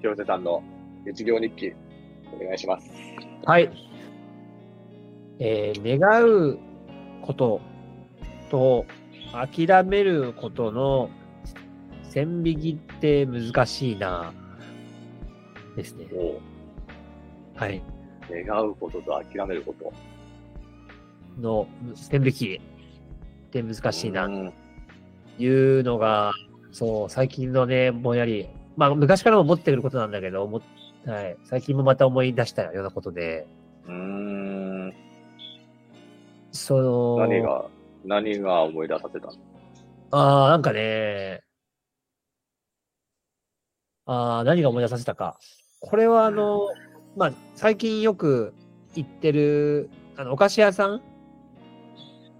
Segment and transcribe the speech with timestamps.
[0.00, 0.62] 広瀬さんの
[1.04, 1.72] 日業日記、
[2.32, 2.90] お願いします。
[3.44, 3.70] はい。
[5.38, 6.58] えー願う
[7.22, 7.60] こと
[8.50, 8.86] と
[9.32, 11.10] 諦めることの
[12.02, 14.32] 線引きって難しいな。
[15.76, 16.06] ですね。
[16.06, 16.40] も
[17.54, 17.82] はい。
[18.30, 19.92] う、願うことと諦めること。
[21.40, 24.26] の線引きって難しいな。
[24.26, 24.52] うん
[25.38, 26.32] いうのが、
[26.70, 28.46] そう、最近のね、ぼんやり、
[28.80, 30.62] まあ、昔からも思ってくることなんだけど、思っ
[31.04, 33.46] はい、最近もまた思い出したようなことで、
[33.86, 34.94] うーん。
[36.50, 37.66] その、何が、
[38.06, 39.32] 何が思い出させたの？
[40.12, 41.42] ああ、なんかね、
[44.06, 45.38] ああ、何が思い出させたか。
[45.80, 46.60] これはあの、
[47.16, 48.54] まあ、最近よく
[48.94, 51.02] 行ってる、あの、お菓子屋さん？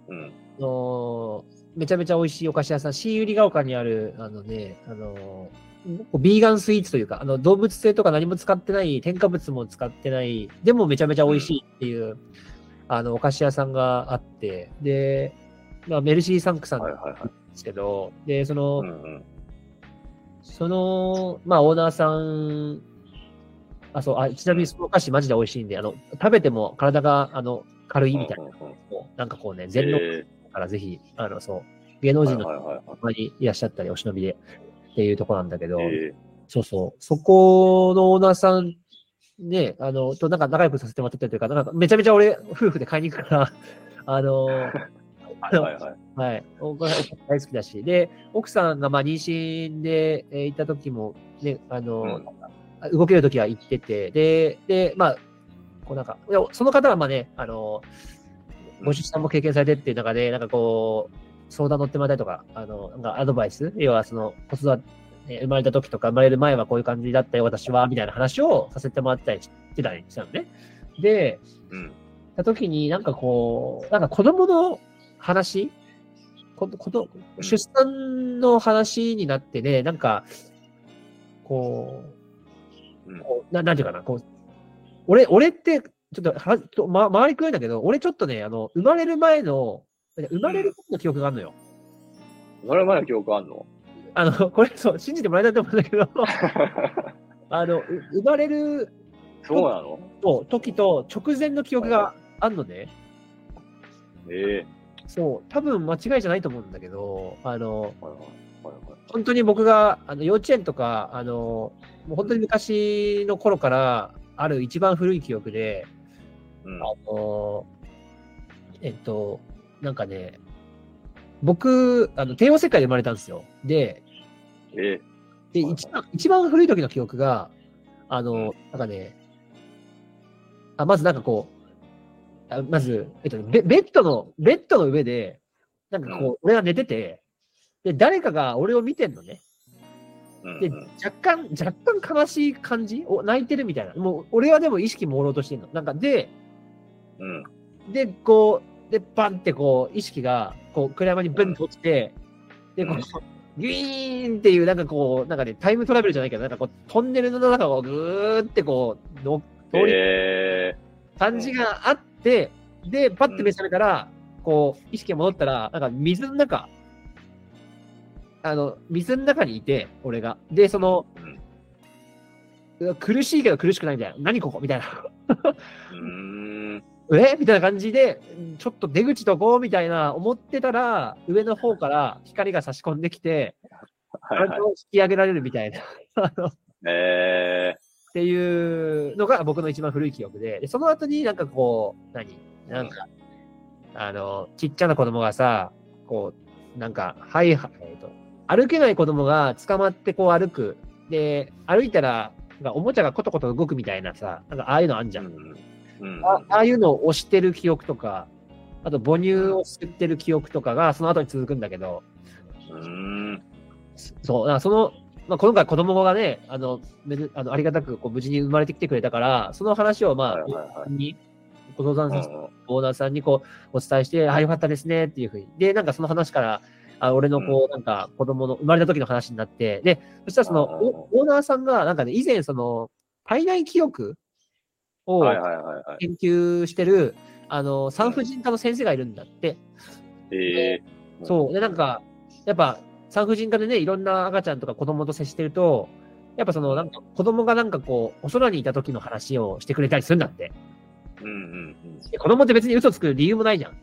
[0.08, 0.32] うん。
[0.58, 1.44] の、
[1.76, 5.50] めちゃめちゃ美味しいお菓子屋さん、新百合ヶ丘にある、あのね、あの、
[6.18, 12.18] ビーガンスイーツというか、あの、動物性とか何も使ってない、添加物も使ってない、でもめちゃめちゃ美味しいっていう、
[12.88, 15.32] あの、お菓子屋さんがあって、で、
[15.86, 17.20] まあ、メルシーサンクさんなんはいはい。
[17.20, 17.28] はい。
[17.28, 19.24] ですけど、で、その、うんうん。
[20.42, 22.82] その、まあ、オーナーさん、
[23.92, 28.76] あ、そう、あ、ちなみにそのお菓子マジで美味しいんで、あの、食べても体が、あの、軽いみたいな、うんうんうん。
[29.16, 31.62] なんかこうね、全能えからぜひ、あの、そう、
[32.02, 34.36] 芸能ー人のはいはいはいはたまにいらっしゃったり、お忍びで
[35.00, 35.82] っていうところなんだけど、い。
[35.82, 36.14] え
[36.46, 38.74] そうそう、そこのオーナーさん、
[39.38, 43.52] ね、あの、となんか仲良くさせてもらってたというか、なんかめちゃめちゃ俺、夫婦で買いに行くから、
[44.04, 44.50] あの、ー
[45.40, 45.94] はいはいはい。
[46.16, 46.44] はい。
[46.60, 46.92] お大
[47.40, 47.82] 好きだし。
[47.82, 52.24] で、奥さんがまあ妊娠で、えー行った時も、ね、あの、うん
[52.92, 55.16] 動ける時は行ってて、で、で、まあ、
[55.84, 56.16] こうなんか、
[56.52, 57.82] その方はまあね、あの、
[58.82, 64.84] ご出産も経験されてっていう中で、なんかこう、相談乗ってもらったりとか、あの、なんかアドバイス、要はその、子育て、
[65.26, 70.46] ね生まれた時とか、生まれる前はこういう感じだったよ、私は、みたいな話をさせてもらったりしてたりしたのね。
[71.02, 71.38] で、
[71.70, 71.92] うん。
[72.36, 74.80] た時に、なんかこう、なんか子供の
[75.18, 75.70] 話
[76.56, 80.24] こことうん出産の話になってね、なんか、
[81.44, 82.02] こ
[83.06, 84.22] う、うんこうななんていうかな、こう、
[85.06, 89.84] 俺、俺って、ちょっとは、ま、周りくるんだけど、俺ちょっとね、あの、生まれる前の、
[90.28, 91.54] 生まれる時の記憶があるのよ。
[92.62, 93.66] 生まれる前の記憶あんの？
[94.14, 96.08] あの、これ、そう、信じてもらえないと思うんだけど、
[97.48, 98.92] あの、う生まれる
[99.42, 99.98] そうなの？
[100.20, 102.88] と時と直前の記憶があるのね。
[104.30, 109.00] ええそう、多分間違いじゃないと思うんだけど、あの、はいはいはいはい。
[109.12, 111.32] 本当に僕があの幼稚園とか、あの、
[112.06, 115.84] もう本当に昔の頃からある一番古い記憶で、
[116.64, 116.82] うん。
[116.82, 117.66] あの、
[118.82, 119.40] えっと、
[119.80, 120.38] なんかね、
[121.42, 123.44] 僕、あの、帝王切開で生まれたんですよ。
[123.64, 124.02] で、
[124.76, 125.00] え
[125.52, 127.50] で、はい一番、一番古い時の記憶が、
[128.08, 129.16] あの、なんかね、
[130.76, 131.48] あ、まずなんかこ
[132.50, 135.40] う、あまず、えっとね、ベベッドの、ベッドの上で、
[135.90, 137.20] なんかこう、俺が寝てて、
[137.84, 139.40] で、誰かが俺を見てんのね。
[140.60, 140.70] で
[141.04, 143.94] 若干、若干悲しい感じお泣いてるみたいな。
[143.94, 145.68] もう、俺はでも意識朦朧としてんの。
[145.72, 146.28] なんか、で、
[147.18, 147.24] う
[147.90, 147.92] ん。
[147.92, 152.12] で、こう、で、バンってこう、意識が、こう、暗山にブンと落ちて、
[152.76, 152.96] で、こう
[153.60, 159.42] ギュイーンっていう、なんかこう、なんかね、タイムトラベルじゃないけど、なんかこう、トンネルの中をぐーってこう、の
[159.72, 160.76] 通り、え
[161.18, 162.50] 感じがあって、
[162.86, 164.08] で、パッて目覚めたら、
[164.42, 166.68] こう、意識が戻ったら、なんか水の中、
[168.42, 170.38] あの、水の中にいて、俺が。
[170.50, 171.04] で、その、
[172.98, 174.16] 苦しいけど苦しくないみたいな。
[174.20, 174.58] 何ここ？
[174.60, 175.04] みたいな。
[177.18, 177.36] え？
[177.38, 178.20] みたいな感じで、
[178.58, 183.54] ちょっと出口とこうみたいな思ってたら、上の方から光が差し込んできて、
[184.20, 185.80] はいはい引き上げられるみたいな。
[186.14, 186.52] あのっ
[186.86, 187.74] え
[188.12, 192.36] ていうのが僕の一番古い記憶で、でその後になんかこう、何？
[192.68, 193.06] なんか、
[193.94, 195.72] あの、ちっちゃな子供がさ、
[196.06, 196.32] こ
[196.76, 198.10] う、なんか、はい、はえっ、と、
[198.46, 200.76] 歩けない子供が捕まってこう歩く。
[201.10, 205.24] で、歩いたら、なんかおもちゃがコトコト動くみたいなさ、なんかああいうのあんじー、ゃ。
[205.24, 205.34] うんん。
[205.34, 205.69] うん。
[206.22, 208.26] あああいうのを押してる記憶とか、
[208.84, 212.02] あと母乳を吸ってる記憶とかがその後に続くんだけど、
[212.70, 212.86] うー
[213.32, 213.42] ん。
[214.22, 214.92] そう、だからその、
[215.28, 220.90] まあ、今回子供がね、あの、めであのありがたくこう無事に生まれてきてくれたから、その話をまあ、はいはいはい。
[220.92, 221.16] に、
[221.76, 223.42] ご相談さんうんオーナーさんにこ
[223.72, 225.48] う、お伝えして、あ、よかったですねっていうふうに。
[225.58, 226.62] で、なんかその話から、
[227.00, 230.68] あ俺のこう、なんか子供の生まれた時の話になって、で、そしたらその、
[231.12, 232.90] オーナーさんが、なんかね、以前その、
[233.24, 234.16] 体内記憶
[235.06, 235.22] を。
[235.98, 237.14] 研究してる、
[237.48, 239.56] あの、産婦人科の先生がいるんだって。
[240.32, 240.80] え
[241.24, 241.52] そう。
[241.52, 242.02] で、なんか、
[242.46, 245.88] やっぱ、産婦人科でね、いろんな赤ちゃんとか子供と接してると、
[246.36, 250.52] やっぱその、なんか子供がなんかこう、お空にいた時の話をしてくれたりするんだって。
[251.22, 251.76] うんうん
[252.10, 253.76] で子供って別に嘘つく理由もないじゃん。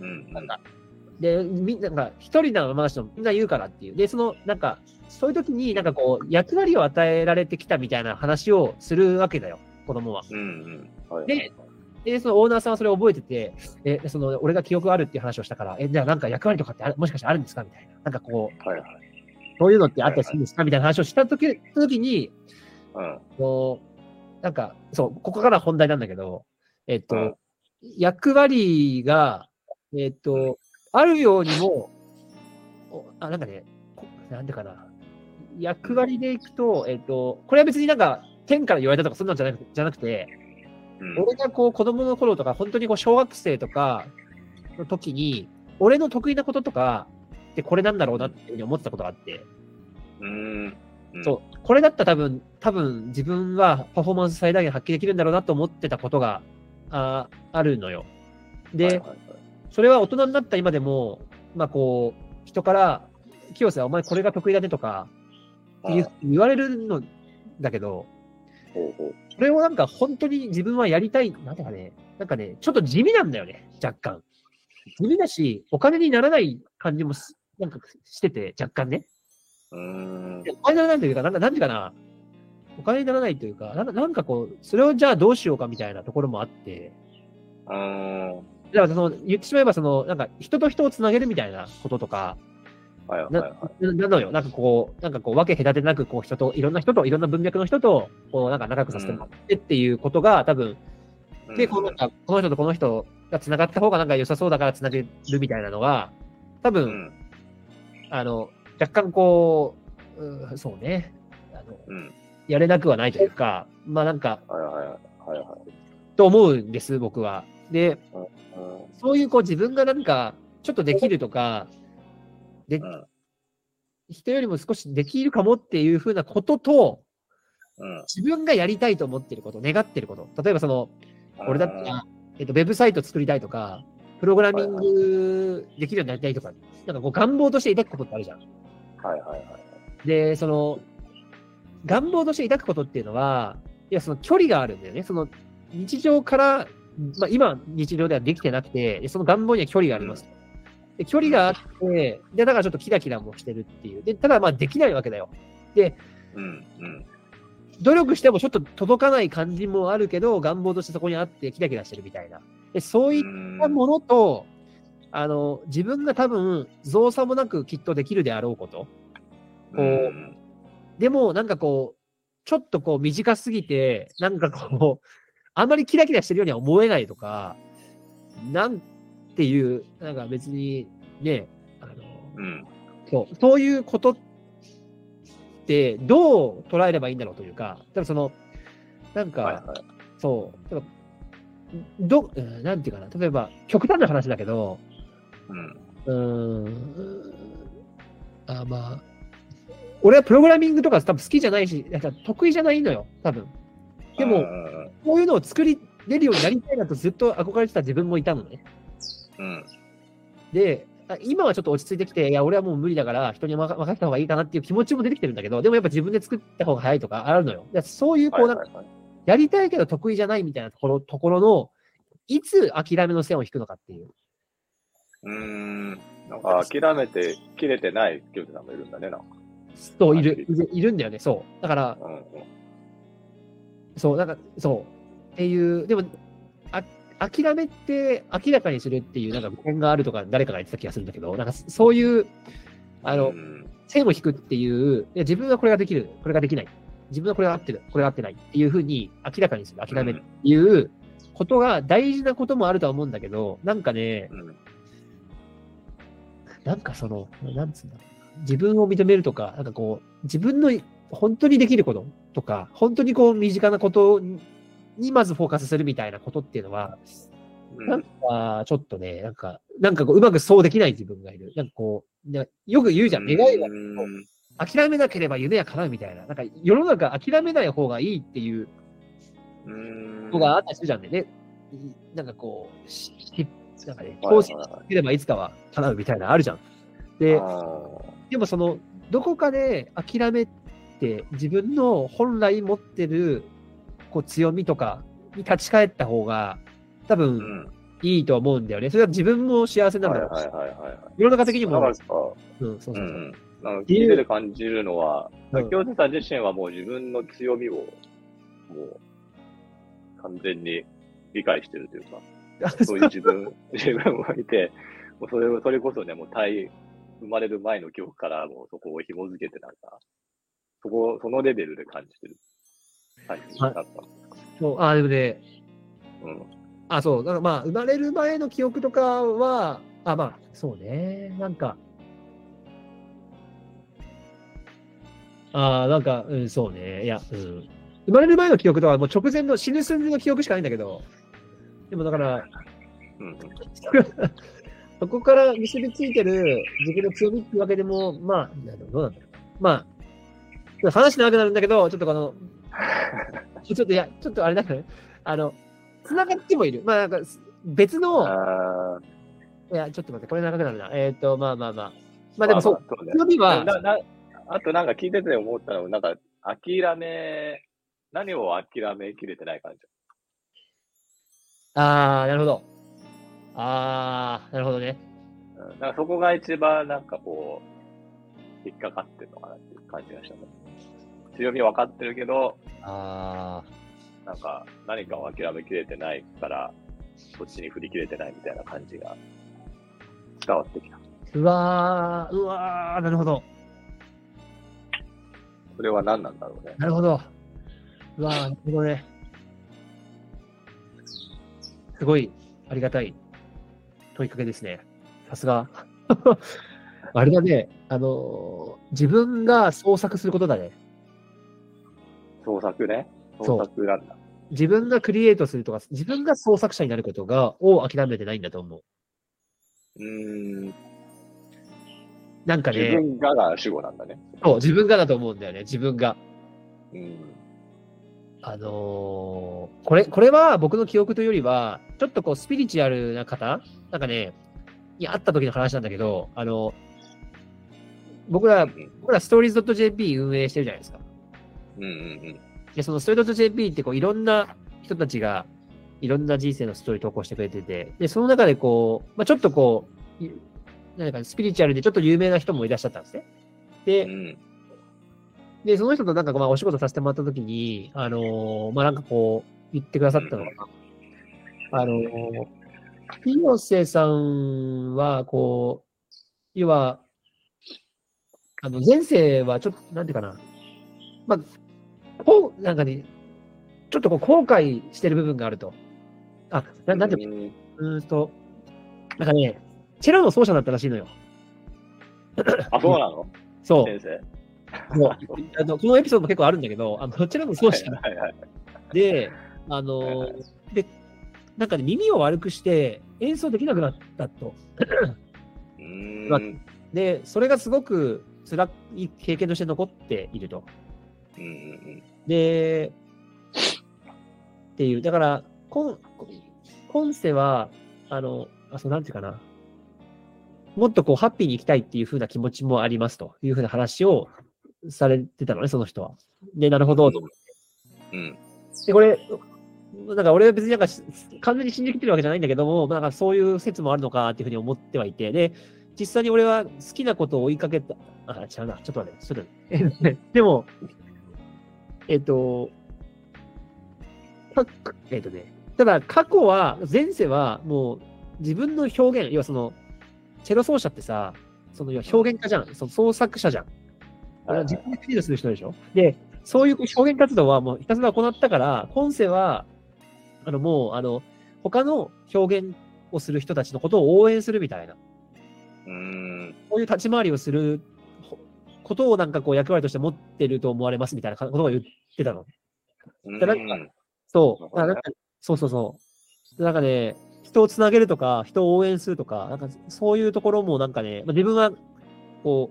[0.00, 0.26] うん。
[0.26, 0.60] うんなんか。
[1.20, 3.96] で、みんなが、一人の話をみんな言うからっていう。
[3.96, 4.78] で、その、なんか、
[5.08, 10.22] そういう時になんかこう、役割を与えられてきたみたいな話をするわけだよ、子供は。
[10.30, 10.90] うんうん。
[11.08, 11.52] はいはいで
[12.04, 13.52] で、そのオーナーさんはそれを覚えてて、
[13.84, 17.92] え、その、俺が記憶あるっていう話をしたから、え、じゃあなんか役割とかってあるもしかしてあるんですかみたいな。
[18.04, 18.90] なんかこう、はいはい。
[19.58, 20.62] そういうのってあったりするんですか？
[20.62, 22.30] みたいな話をした時時に、
[22.94, 23.18] うん。
[23.36, 23.80] こ
[24.40, 26.44] う、なんか、そう、ここから本題なんだけど、
[26.86, 27.34] えっと、うん
[27.80, 29.48] 役割が、
[29.96, 30.58] えっと、
[30.92, 31.90] あるようにも、
[32.90, 33.64] おあ、なんかね、
[33.96, 34.86] こなんでかな。
[35.58, 40.28] 役割でいくと、えっと、これは別になんか、天から言われたとかそんなんじゃなくじゃなくて、
[41.00, 44.06] うん俺がこう子供の頃とか、本当にこう小学生とか
[44.76, 45.48] の時に、
[45.78, 47.06] 俺の得意なこととか
[47.52, 49.44] ってこれなんだろうなっていうふうに思ってたことがあって、
[50.20, 50.76] うん。
[51.14, 56.42] うんそう、これだったら多分、多分自分はパフォーマンス最大限発揮できるんだろうなと思ってたことが
[56.90, 58.04] ああるのよ。
[58.74, 59.18] で、はいはいはい
[59.70, 61.20] それは大人になった今でも、
[61.54, 63.06] まあこう、人から、
[63.54, 65.06] 清瀬はお前これが得意だねとか、
[66.22, 67.02] 言われるの
[67.60, 68.06] だけど。
[69.34, 74.22] それをなんか本当に自分はやりたい、なんだかね、なんかね、ちょっと地味なんだよね、若干。
[74.98, 79.06] 地味だし、お金にならない感じもすなんかしてて、若干ね。
[79.70, 80.40] うーん。
[80.40, 81.92] お金にならないというか、なんか、なんていうかな、
[82.78, 86.92] お金にならないというか、なんかなんかこう、それをじゃあどうしようかみたいなところもあって、
[87.66, 88.36] うーん。
[88.72, 92.47] だからその、言ってしまえばその、なんか人と人をつなげるみたいなこととか、な
[93.08, 93.86] はいはいはい。
[93.86, 94.30] ななのよ。
[94.30, 100.76] なんかこう、なんかこう、分け隔てなく、こう、人と、いろんな人と、いろんな文脈の人と、こう、なんか仲良くさせてもらってっていうことが、多分、
[101.56, 106.12] で、こうなんか、この人とこの人が繋がった方がなんか良さそうだから繋げるみたいなのが、
[106.62, 107.12] 多分、うん。
[108.10, 109.74] あの、若干こ
[110.18, 111.12] う、うんそうね、
[111.54, 112.12] あの、うん。
[112.46, 114.86] やれなくはないというか、まあなんか、はいはいはい。
[115.30, 115.70] はいはい。
[116.16, 117.44] と思うんです、僕は。
[117.70, 118.26] で、うん
[119.00, 120.34] そういうこう自分がなんか、
[120.64, 121.68] ちょっとできるとか、
[122.68, 123.06] で、うん
[124.10, 127.02] 人よりも少しできるかもっていうふうなことと、
[127.78, 128.04] うん。
[128.12, 130.42] 自分がやりたいと思ってること、願ってること。
[130.42, 130.88] 例えばその、
[131.46, 132.04] 俺だったら、
[132.38, 133.84] えっと、ウェブサイト作りたいとか、
[134.20, 136.52] プログラミングできるようになりたいとか、
[136.86, 138.38] なんかこう願望として抱くことってあるじゃん。
[138.38, 139.58] はいはいは
[140.04, 140.06] い。
[140.06, 140.80] で、その、
[141.86, 143.56] 願望として抱くことっていうのは、
[143.90, 145.02] いや、その距離があるんだよね。
[145.02, 145.28] その、
[145.72, 146.68] 日常から、
[147.18, 150.24] まあ今、日常ではできてなくて、でその願望には距離があります。
[150.98, 154.02] で距離があって、で、だからちょっとキラキラもしてるっていう。
[154.02, 155.30] で、ただまあできないわけだよ。
[155.74, 155.96] で、
[156.34, 156.46] うんう
[156.86, 157.06] ん。
[157.80, 162.40] 努力してもちょっと届かない感じもあるけど、願望としてそこにあってキラキラしてるみたいな。
[162.72, 163.22] で、そういっ
[163.60, 164.44] たものと、
[165.12, 168.86] あの、自分が多分、造作もなくきっとできるであろうこと。
[169.74, 170.12] こう
[170.98, 171.98] でも、なんかこう、
[172.44, 175.06] ちょっとこう短すぎて、なんかこう、
[175.54, 177.56] あまりキラキラしてるようには思えないとか、
[178.52, 178.82] なん
[179.38, 180.88] ていう、なんか別に
[181.20, 181.46] ね、
[181.80, 181.92] あの、
[182.34, 182.66] うん。
[183.08, 184.16] そう、そういうことっ
[185.64, 188.32] てどう捉えればいいんだろうというか、多分その、
[189.14, 189.64] なんか、はいはい。
[190.18, 190.86] そう、例えば
[192.00, 194.80] ど、うんなんていうかな、例えば、極端な話だけど、
[195.48, 195.76] うん。
[196.06, 197.34] うーん、
[198.48, 199.02] あまあ、
[200.02, 203.46] 俺はプログラミングとか多分好きじゃないし、なんか得意じゃないのよ、多分。
[204.16, 205.78] でも、うんこういうのを作り
[206.08, 208.64] 出るようになりたいなとずっと憧れてた自分もいたのね。
[209.38, 209.64] うん。
[210.52, 217.66] で、あ今はちょっと落ち着いてきて、いや、俺はもう無理だから、人に任任せた方がいいかなっていう気持ちも出てきてるんだけど、でもやっぱ自分で作った方が早いとかあるのよ。
[217.72, 218.64] でそういう、こう、なんか
[219.26, 221.70] やりたいけど得意じゃないみたいなところ、ところの、
[222.26, 224.08] いつ諦めの線を引くのかっていう。
[225.22, 225.90] うーん。
[226.28, 229.26] なんか諦めて切れてない清手さんもいるんだね、なんか。
[229.98, 231.62] そう、いる、いるんだよね、そう。
[231.62, 232.22] だから、うんうん。
[233.96, 234.84] そう、なんか、そ
[235.30, 235.34] う。
[235.34, 236.04] っていう、でも、あ
[237.18, 242.26] 諦めて明らかにするっていう、なんか、点があるとか、誰かが言ってた気がするんだけど、なんか、そういう、
[243.02, 243.66] あのう、ん。
[243.88, 246.68] 線を引くっていう、いや自分はこれができる、これができない。
[247.10, 250.90] 自分はこれが合ってる、これが合ってないっていうふうに明らかにする、諦めるっていう
[251.34, 254.56] ことが大事なこともあるとは思うんだけど、なんかね、うん。
[256.64, 258.38] なんかその、なんつうんだろう。
[258.38, 260.70] な自分を認めるとか、なんかこう、自分の
[261.10, 264.20] 本当にできることとか、本当にこう身近なこと
[264.98, 266.98] ににまずフォーカスするみたいなことっていうのは、
[267.76, 271.52] なんかちょっとね、なんか、なんかこううまくそうできない自分がいる。
[271.56, 274.26] なんかこう、ねよく言うじゃん、願いがうん
[274.58, 276.26] 諦めなければ夢は叶うみたいな。
[276.26, 278.68] なんか世の中諦めない方がいいっていう
[279.66, 280.30] うん。
[280.30, 281.08] のがあったりするじゃんね。
[281.08, 281.26] で、
[282.14, 286.58] なんかこう、なんかね、はいこうしはいはいければいつかは叶うみたいなのあるじゃん。
[287.20, 287.88] で、あ
[288.30, 288.78] でもその、
[289.10, 290.48] どこかで諦めっ
[291.00, 293.44] て、自分の本来持ってる
[294.10, 295.02] こう強みとか
[295.36, 296.58] に立ち返った方が、
[297.08, 297.72] 多う分ん。
[298.02, 298.90] いいと思うんだよね。
[298.90, 300.98] それは自分も幸せなんだろうし、はいはいはいはいはい。
[301.16, 302.98] 世の中的にも、うん、そうそうそうう。
[302.98, 303.32] ん。
[303.62, 307.82] なんか聞いてて感じるのは、うん京都さん自身はもう自分の強みを、も
[308.74, 309.00] う、
[310.20, 310.84] 完全に
[311.32, 312.20] 理解してるというか、
[312.84, 314.70] そういう自分、自分をいて、
[315.18, 316.70] もうそれを、それこそね、もう体、
[317.20, 319.98] 生まれる前の記憶からもうそこを紐づけてなんか、
[320.82, 322.36] そこ、そのレベルで感じてる。
[323.26, 324.02] 最近だったんですか。
[324.58, 325.40] そうあ、でもね、
[326.22, 326.42] うん。
[326.88, 331.76] あ、そう、だからまあ、生まれる前の記憶とかは、あ、まあ、そうね、なんか、
[335.52, 337.68] ああ、なんか、うん、そうね、いや、うん。
[338.06, 341.02] 生まれる前の記憶とはもう直前の死ぬ寸前の記憶しかないんだけど、
[341.90, 342.44] でもだから、
[343.18, 343.38] うん。
[345.00, 348.50] そこから結びついてる自分の強みってわけでも、まあ、
[348.90, 349.62] どうなんだろう。
[349.62, 349.84] ま
[350.84, 352.34] あ、話長くなるんだけど、ちょっとこの、
[353.64, 354.82] ちょっといや、ちょっとあれだから、
[355.24, 355.54] あの、
[356.04, 356.82] 繋がってもいる。
[356.84, 357.20] まあ、なんか、
[357.64, 359.00] 別の、あ
[359.72, 360.90] いや、ちょっと待って、これ長くなるな。
[360.92, 361.92] えっ、と、まあまあまあ。
[362.36, 363.12] まあでもそう、そうね。
[363.12, 363.98] 強みは、なな
[364.46, 367.62] あとなんか聞いてて思ったのは、なんか諦め、
[368.12, 369.80] 何を諦めきれてない感じ。
[371.74, 372.64] ああ、なるほど。
[373.54, 374.96] ああ、なるほどね。
[375.58, 377.60] うん、なんかそこが一番なんかこ
[378.64, 380.40] う、引っかかってるのかなっていう感じがしたね。
[381.38, 383.62] 強み分かってるけど、あ
[384.26, 386.72] なんか何かを諦めきれてないから、
[387.16, 389.16] そっちに振り切れてないみたいな感じが
[390.44, 390.96] 伝わってきた。
[390.96, 391.00] あ、
[391.34, 393.42] うわー、うわー、なるほど。
[395.76, 396.74] それは何なんだろうね。
[396.76, 397.20] なるほど。
[398.16, 399.04] うわー、なるほどね。
[401.98, 402.32] すごい、
[402.68, 403.14] ありがたい
[404.14, 404.80] 問いかけですね。
[405.30, 405.68] さすが。
[407.14, 410.70] あれだね、あのー自分が創作することだね。
[412.48, 413.06] 創作ね。
[413.42, 414.16] 創作なんだ。
[414.50, 418.82] 自分がクリエイトするとか、自分が創作者になることが、を諦めてないんだと思う。
[419.98, 420.74] うーん。
[422.46, 424.18] なんかね、自分がが主語なんだね。
[424.42, 426.16] そう、自分がだと思うんだよね、自分が。
[426.94, 427.16] うん。
[428.40, 434.32] あのーこれ、これは僕の記憶というよりは、ちょっとこう、スピリチュアルな方なんかね、
[434.98, 436.72] に会った時の話なんだけど、あの、
[438.30, 438.66] 僕ら、
[439.00, 440.98] 僕らストーリーズ .jp 運営してるじゃないですか。
[441.78, 441.92] うんうんう
[442.30, 442.40] ん。
[442.74, 445.46] で、そのストーリーズ .jp ってこう、いろんな人たちが、
[446.00, 449.88] いろんな人生のストーリー投稿してくれてて、で、その中でこう、まあ、ちょっとこ
[450.20, 450.32] う、い
[450.96, 453.24] なんかスピリチュアルでちょっと有名な人もいらっしゃったんですね。
[453.84, 454.38] で、うん。
[455.64, 460.50] で、その人となんかまあお仕事させてもらったときに、あのーまあなんかこう、言ってくださったのが、
[461.72, 462.46] あのー、
[463.24, 466.08] 広瀬さんは、こう、
[466.54, 467.00] 要は、
[468.62, 470.34] あの、前世はちょっと、なんていうかな、
[471.26, 471.38] まあ、
[472.28, 473.04] こう、なんかね、
[473.90, 475.72] ちょっとこう後悔してる部分があると。
[476.50, 478.30] あ、ななんていううんうーんと、
[479.18, 479.58] なんかね、
[480.00, 481.06] チェロの奏者だったらしいのよ。
[482.70, 483.26] あ、そうなの？
[483.62, 483.84] そう。
[483.86, 484.98] 先生。
[484.98, 485.10] もう
[485.58, 488.34] あのこのエピソードも結構あるんだけど、あの、チェロの奏者はいはい。
[488.92, 489.30] で、
[489.70, 490.84] あはいのはいー、で、
[491.56, 494.54] なんかね、耳を悪くして演奏できなくなったと。
[495.78, 496.60] うーまあん。
[496.92, 500.62] で、それがすごく辛い経験として残っていると。
[501.38, 502.92] うんうんで、
[504.74, 505.98] っていう、だから、今、
[506.88, 507.70] 今世は、
[508.08, 509.40] あの、あ、そう、なんていうかな。
[510.76, 514.28] もっとこう、ハッピーに生きたいっていう風な気持ちもありますという風な話を
[514.88, 516.12] されてたのね、その人は。
[516.54, 517.18] で、なるほど、と。
[518.12, 518.18] うん。
[518.18, 518.38] うん。
[518.86, 519.18] で、これ、
[520.06, 521.02] なんか俺は別になんかし
[521.40, 525.52] 完全に信じきってるわけじゃないんだけども、なんかそういう説もあるのかっていうふうに思ってはいて、で、
[525.98, 529.42] 実際に俺は好きなことを追いかけた、あ、違うな、ちょっと待って、ちょっと
[529.72, 530.18] 待って。
[530.32, 530.64] でも、
[532.08, 532.70] えっと、
[534.54, 534.66] か
[535.10, 538.00] えっとね、ただ過去は、前世はもう
[538.40, 539.72] 自分の表現、要はその、
[540.42, 541.34] チェロ奏者ってさ、
[541.74, 543.66] その要は表現家じゃん、その創作者じゃん。
[544.46, 545.74] 俺は自分でクリエイトする人でしょ？
[545.94, 549.66] で、そういう表現活動はもうひたすら行ったから、今世は、
[550.46, 551.22] あの、もう、あの、
[551.62, 552.74] 他の表現
[553.12, 554.96] をする人たちのことを応援するみたいな、
[555.86, 556.54] うーん。
[556.70, 557.80] こういう立ち回りをする
[558.22, 558.38] ほ
[558.82, 561.82] ことをなんかこう役割として持ってると思われますみたいなことを言っ
[562.18, 562.44] てたの。
[563.24, 563.92] うんでなんか
[564.26, 564.76] そう。
[564.76, 565.00] なんか
[565.40, 565.96] そうそうそ
[566.58, 566.62] う。
[566.62, 571.70] なんかね、人をつなげるとか、人を応援するとか、なんかそういうところもなんかね、まあ、自分は、
[572.42, 572.70] こ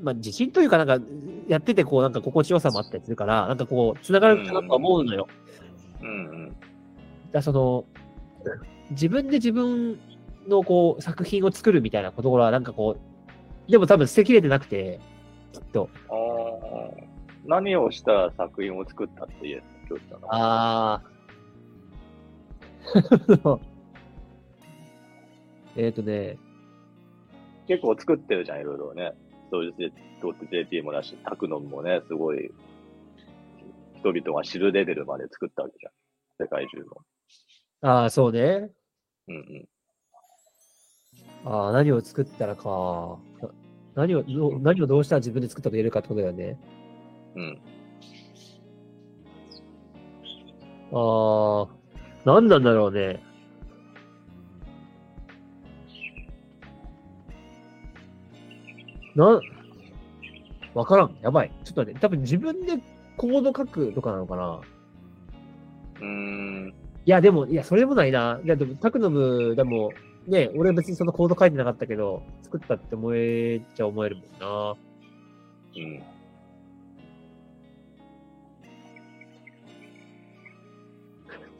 [0.00, 1.04] う、まあ、自信というか、なんか、
[1.48, 5.26] やってて、こう、なんか心地よさもあったりするから、なんかこう、つながるかなとは思うのよ。
[6.02, 6.56] うんうん。
[7.30, 7.84] だその、
[8.90, 9.98] 自分で自分
[10.48, 15.00] のこう、作品を作るみたいなところは、なんかこう、でも多分捨てきれてなくて、
[15.52, 15.88] きっと。
[16.08, 16.31] ああ。
[17.44, 21.02] 何をしたら作品を作ったって言え教師さんがああ。
[25.76, 26.36] えっとね、
[27.66, 29.12] 結構作ってるじゃん、いろいろね。
[29.50, 29.74] そういう
[30.20, 32.50] ドット JP もだし、タクノンもね、すごい、
[34.00, 35.92] 人々が知るレベルまで作ったわけじゃん。
[36.38, 36.86] 世界中の。
[37.88, 38.70] ああ、そうね。
[39.28, 39.68] うんうん。
[41.44, 43.18] ああ、何を作ったらか。
[43.40, 43.48] な
[43.94, 46.58] 何を、どう何をどうしたら自分で作ったと言えるかってことだよね。
[47.36, 47.58] うん。
[50.94, 51.68] ああ、
[52.24, 53.22] 何なんだろうね。
[59.14, 59.40] な、
[60.74, 61.16] わからん。
[61.22, 61.52] やばい。
[61.64, 62.00] ちょっと待って。
[62.00, 62.78] 多分自分で
[63.16, 64.60] コード書くとかなのかな。
[66.00, 66.74] うーん。
[67.04, 68.40] いや、でも、いや、それもないな。
[68.44, 69.92] いや、でも、タクノムでも、
[70.26, 74.74] ね、俺は別にそのコード書いてなかったけど、作ったって思えちゃ思えるもんな。
[75.76, 76.02] うん。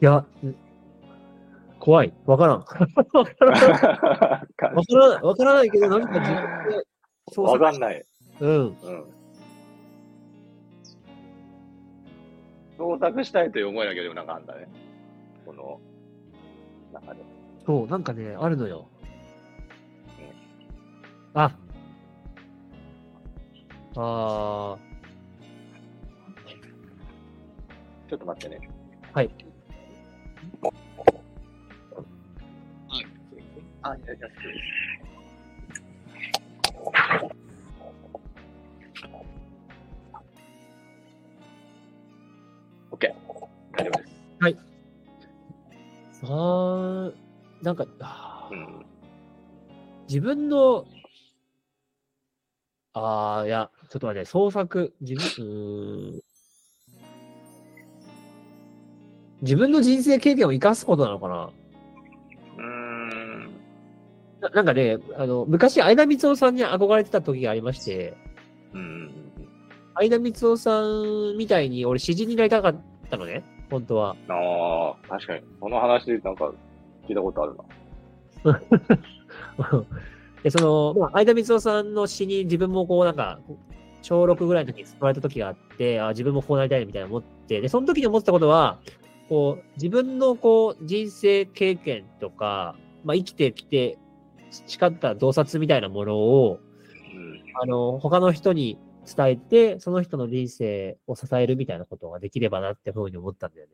[0.01, 0.55] いや、ん
[1.79, 2.13] 怖い。
[2.25, 2.57] わからん。
[2.59, 3.15] わからん。
[3.15, 5.21] わからない。
[5.21, 6.85] わからないけど、何か自分で
[7.33, 8.05] 創わ作かんない。
[8.39, 8.49] うん。
[8.49, 8.75] うん。
[12.77, 14.67] 創作したいという思いだけど、なんかあんだね。
[15.45, 15.79] この、
[16.93, 17.21] 中で。
[17.65, 18.87] そう、なんかね、あるのよ。
[21.33, 21.51] あ。
[23.95, 24.77] あ
[28.09, 28.69] ちょっと待ってね。
[29.11, 29.52] ー、はい。
[33.83, 34.27] あ、いやいや、
[42.91, 43.13] オッケー。
[43.77, 44.09] 大丈夫です。
[46.23, 47.13] あー、
[47.61, 47.85] なんか、
[48.51, 48.85] うん。
[50.07, 50.85] 自分の、
[52.93, 56.21] ああ、いや、ちょっと待って、創作、自分、うーん。
[59.41, 61.49] 自分の人生経験を生かすことなのかな？
[64.53, 68.15] ななんかね、あの、昔、相田光夫さんに憧れてた時がありまして、
[68.73, 69.23] うんうん
[69.95, 72.75] 相田光夫さんみたいに俺詩人になりたかっ
[73.11, 74.15] たのね、本当は。
[74.27, 74.33] うん。
[74.33, 75.41] ああ、確かに。
[75.59, 76.51] その話、なんか、
[77.07, 77.55] 聞いたことある
[78.43, 78.59] な。
[80.43, 83.39] で、その、まあ、相田光夫さんの詩に自分もこう、なんか、
[84.01, 88.79] 小6ぐらいの時に救われた時があって、あ自分もこうなりたいみたいな思って、で、その時に思ってたことは、
[89.29, 93.97] こう、自分のこう、人生経験とか、まあ、生きてきて
[94.53, 96.59] 培った洞察みたいなものを、
[97.13, 97.43] うん。
[97.61, 103.73] あの、他の人に伝えて、その人の人生を支えるみたいなことができればなってふうに思ったんだよね。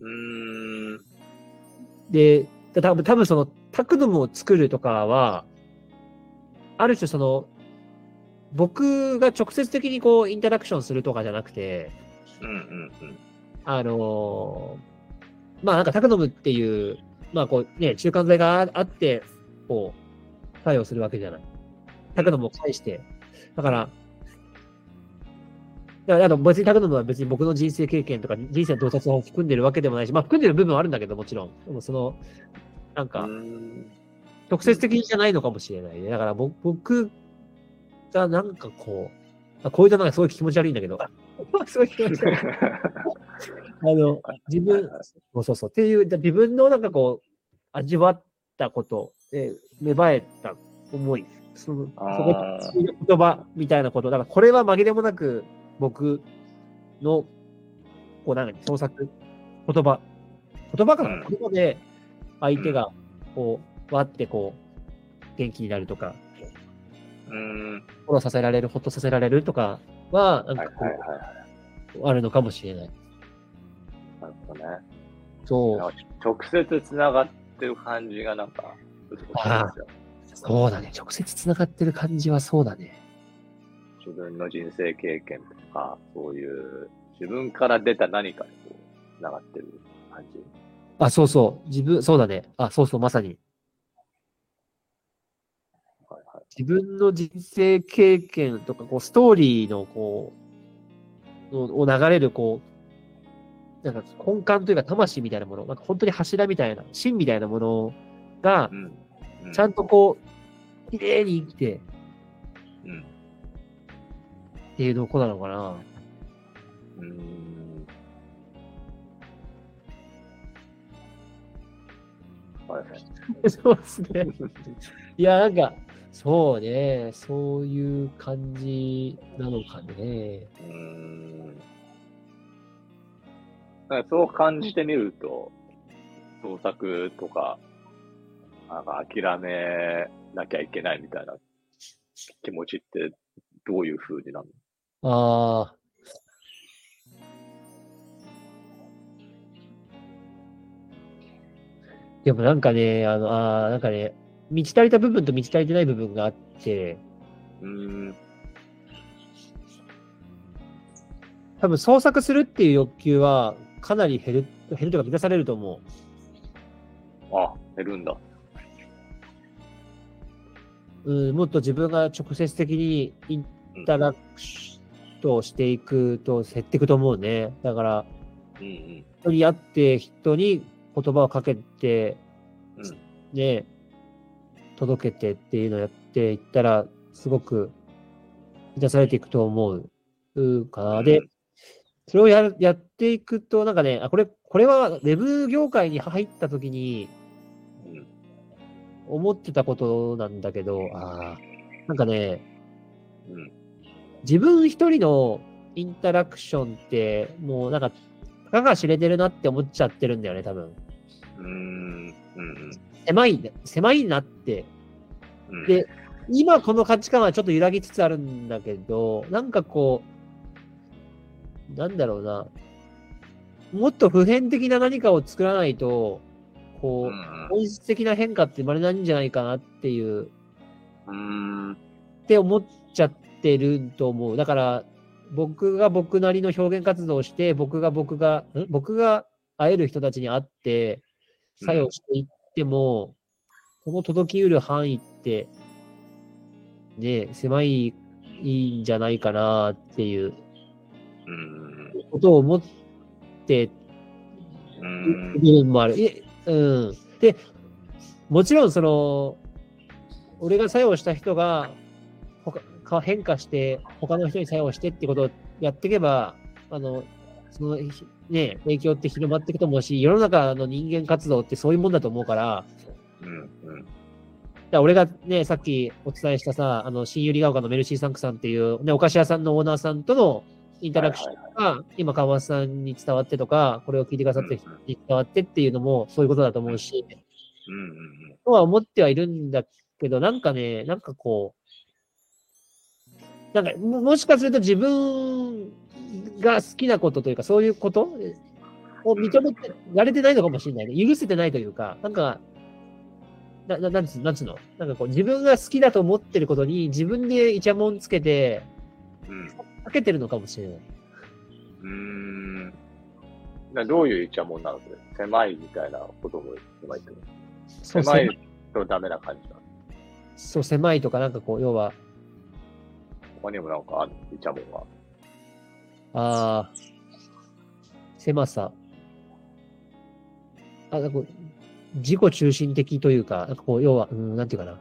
[0.00, 1.04] うーん。
[2.10, 5.44] で、で多分、多分その、タクノムを作るとかは、
[6.76, 7.48] ある種その、
[8.52, 11.90] 僕が直接的にこう、インタラクションするとかじゃなくて、
[12.40, 13.18] うんうんうん。
[13.64, 14.94] あのー
[15.64, 16.98] まあなんかタクノムっていう、
[17.32, 19.22] まあこうね、中間剤がああって、
[19.68, 19.94] こ
[20.54, 21.40] う、作用するわけじゃない。
[22.14, 23.00] タクノムを介して。
[23.56, 23.88] だから、
[26.06, 31.50] だからあの別にタクノは別に僕の人生経験とか人生の洞察を含んでるわけでもないし、まあ含んでる部分はあるんだけどもちろん。
[31.64, 32.16] でもその、
[32.94, 33.26] なんか、
[34.50, 36.10] 直接的じゃないのかもしれないね。
[36.10, 37.10] だから僕
[38.12, 40.98] がなんかこう、あこういうとなんかすごい気持ち悪いんだけど、
[41.66, 42.36] すごい気持ち悪い。
[42.36, 44.90] あの、自分、
[45.42, 45.70] そうそう。
[45.70, 47.28] っていう、自分のなんかこう、
[47.72, 48.22] 味わっ
[48.58, 50.54] たこと、で芽生えた
[50.92, 51.96] 思い、その、そこ
[52.36, 55.44] あーそういう言葉みたいなこと、だからこれは紛れもなく
[55.80, 56.22] 僕
[57.02, 57.24] の、
[58.24, 59.10] こうなんか創作、
[59.66, 59.98] 言葉、
[60.76, 61.76] 言葉かな、うん言葉で
[62.38, 62.92] 相手が、
[63.34, 63.58] こ
[63.90, 66.14] う、わってこう、元気になるとか、
[67.28, 67.36] うー
[67.78, 67.82] ん。
[68.06, 69.80] 心を支えられる、ほっとさせられるとか
[70.12, 70.84] は、なんはいかこ
[72.04, 72.08] う。
[72.08, 72.90] あるのかもしれない。
[74.20, 74.64] なるほどね。
[75.44, 75.78] そう。
[76.24, 78.76] 直接つながってる感じがなんか、
[79.16, 79.32] 美しいで
[79.72, 79.86] すよ。
[80.34, 80.90] そうだね。
[80.96, 83.00] 直接つながってる感じはそうだね。
[84.06, 90.44] 自分の人生経験とか、そういう、自分から出た何かにこう、つながってる感じ？
[90.98, 91.68] あ、そうそう。
[91.68, 92.42] 自分、そうだね。
[92.56, 93.38] あ、そうそう、まさに。
[96.10, 96.44] はいはい。
[96.56, 100.32] 自分の人生経験とか、こう、ストーリーの、こ
[101.52, 102.60] う、のを流れる、こ
[103.82, 107.94] う、なんか根幹というか、魂みたいなもの、なんか本当に柱みたいな、芯みたいなもの
[108.42, 108.92] がう、ん。
[109.44, 110.16] うちゃんとこ
[110.88, 111.80] う、綺麗に生きて、
[112.84, 113.00] うん。
[113.00, 115.76] っていうのこなのかな。
[116.98, 117.54] うーん。
[123.48, 124.26] そうですね。
[125.16, 125.72] いや、なんか、
[126.12, 130.46] そうね、そういう感じなのかね。
[130.60, 130.72] うー
[131.50, 131.60] ん。
[134.08, 135.52] そう感じてみると、
[136.42, 137.58] 創作とか、
[138.68, 141.34] なんか諦めなきゃいけないみたいな
[142.42, 143.10] 気持ちって
[143.66, 144.48] どういう風になる
[145.02, 145.74] ああ。
[152.24, 154.14] でもなんかね、あの、ああ、なんかね、
[154.50, 156.96] 満ち足りた部分と満ち足りてない部分があって、
[157.60, 158.14] のうーん。
[161.60, 167.36] 多分創作するっていう欲求はかなり減る、減るとか満たされると思う。
[167.36, 168.16] あ、減るんだ。
[171.04, 173.46] うん、もっと自分が直接的にイン
[173.86, 177.52] タラクションしていくと減っていくと思うね。
[177.62, 178.04] だから、
[178.60, 179.04] うんうん。
[179.20, 180.64] 人に会って人に
[180.94, 182.16] 言葉をかけて、
[182.78, 182.98] うん
[183.32, 183.64] ね、
[184.76, 187.70] 届けてっていうのをやっていったら、すごく
[188.74, 189.90] 満たされていくと思う
[190.34, 191.02] うかな。
[191.02, 191.22] で、
[192.08, 197.23] それをやるやっていくと、なんかね、あ、これ、これはウェブ業界に入った時にうん、
[199.08, 202.40] 思ってたことなんだけど、あーなんかね、
[203.28, 203.52] うん。
[204.22, 205.40] 自分一人の
[205.74, 207.90] インタラクションって、もうなんか、
[208.46, 210.72] たかが知れてるなって思っちゃってるんだよね、多分。
[211.38, 212.14] うーん。
[212.36, 212.70] うん
[213.06, 214.64] 狭い、狭いなって。
[215.50, 215.66] うん。
[215.66, 215.86] で、
[216.28, 220.02] 今この価値観はちょっと揺らぎつつあるんだけど、なんかこ
[221.76, 222.46] う、なんだろうな。
[223.72, 226.20] もっと普遍的な何かを作らないと、
[226.84, 230.28] こう、うん本質的な変化って生まれないんじゃないかなっていう、
[231.06, 231.72] うん。
[231.72, 231.76] っ
[232.26, 234.36] て思っちゃってると思う。
[234.36, 234.84] だから、
[235.34, 238.66] 僕が僕なりの表現活動をして、僕が僕が、ん？
[238.68, 239.24] 僕が
[239.56, 241.00] 会える人たちに会って、
[241.62, 243.14] 作用していっても、
[243.84, 245.46] この届きうる範囲って、
[246.98, 247.94] ね、狭い
[248.42, 250.34] いいんじゃないかなっていう
[251.26, 251.92] うん。
[252.10, 252.62] ことを思っ
[253.46, 253.70] て
[254.80, 255.40] うん部。
[255.40, 255.98] 分もある。
[255.98, 256.96] いえうん。
[257.20, 257.36] で、
[258.28, 259.36] もちろんその、
[260.40, 261.70] 俺が作用した人が、
[262.44, 265.30] 他か変化して、他の人に作用してってことを
[265.60, 266.34] やっていけば、
[266.70, 267.04] あの、
[267.50, 272.64] その、ひね、影響って広まっていくと思うし、世の中の人間活動ってそういうもんだと思うから、
[273.22, 273.28] うん。
[273.38, 273.86] うん。
[274.76, 280.42] 俺がね、さっきお伝えしたさ、あの、新百合ヶ丘のメルシーサンクさんっていう、ね、お菓子屋さんのオーナーさんとの
[280.84, 287.06] インタラクションが、今、川松さんに伝わってとか、これを聞いてくださってる人に伝わってっていうのも、そういうことだと思うし、
[287.68, 287.74] うん。
[287.74, 288.36] うん。
[288.44, 289.64] とは思ってはいるんだ
[289.98, 295.72] けど、なんかね、なんかこう、なんか、ももしかすると自分
[296.40, 298.02] が好きなことというか、そういうこと
[299.04, 301.06] を認めてられてないのかもしれないね。
[301.06, 302.40] 許せてないというか、なんか、
[303.68, 304.58] な、ななんつうなんつうの？
[304.76, 308.62] なんかこう、自分が好きだと思ってることに自分でイチャモンつけて、
[309.26, 309.50] うん。
[309.84, 310.76] かけてるのかもしれない。
[311.82, 312.74] うーん。
[313.74, 317.16] などういうイチャモンなのそれ狭いみたいなことも今言っ
[317.82, 318.38] 狭い
[318.72, 319.62] とダメな感じなの。
[320.36, 321.92] そう、狭いとか、なんかこう、要は、
[323.42, 326.20] 他にもなんかあるイチャモンが。
[326.20, 326.70] ああ、
[328.18, 328.72] 狭さ。
[330.90, 331.18] あ、なんか
[331.94, 334.78] 自己中心的というか、なんかこう、要は、うん、なんていうかな。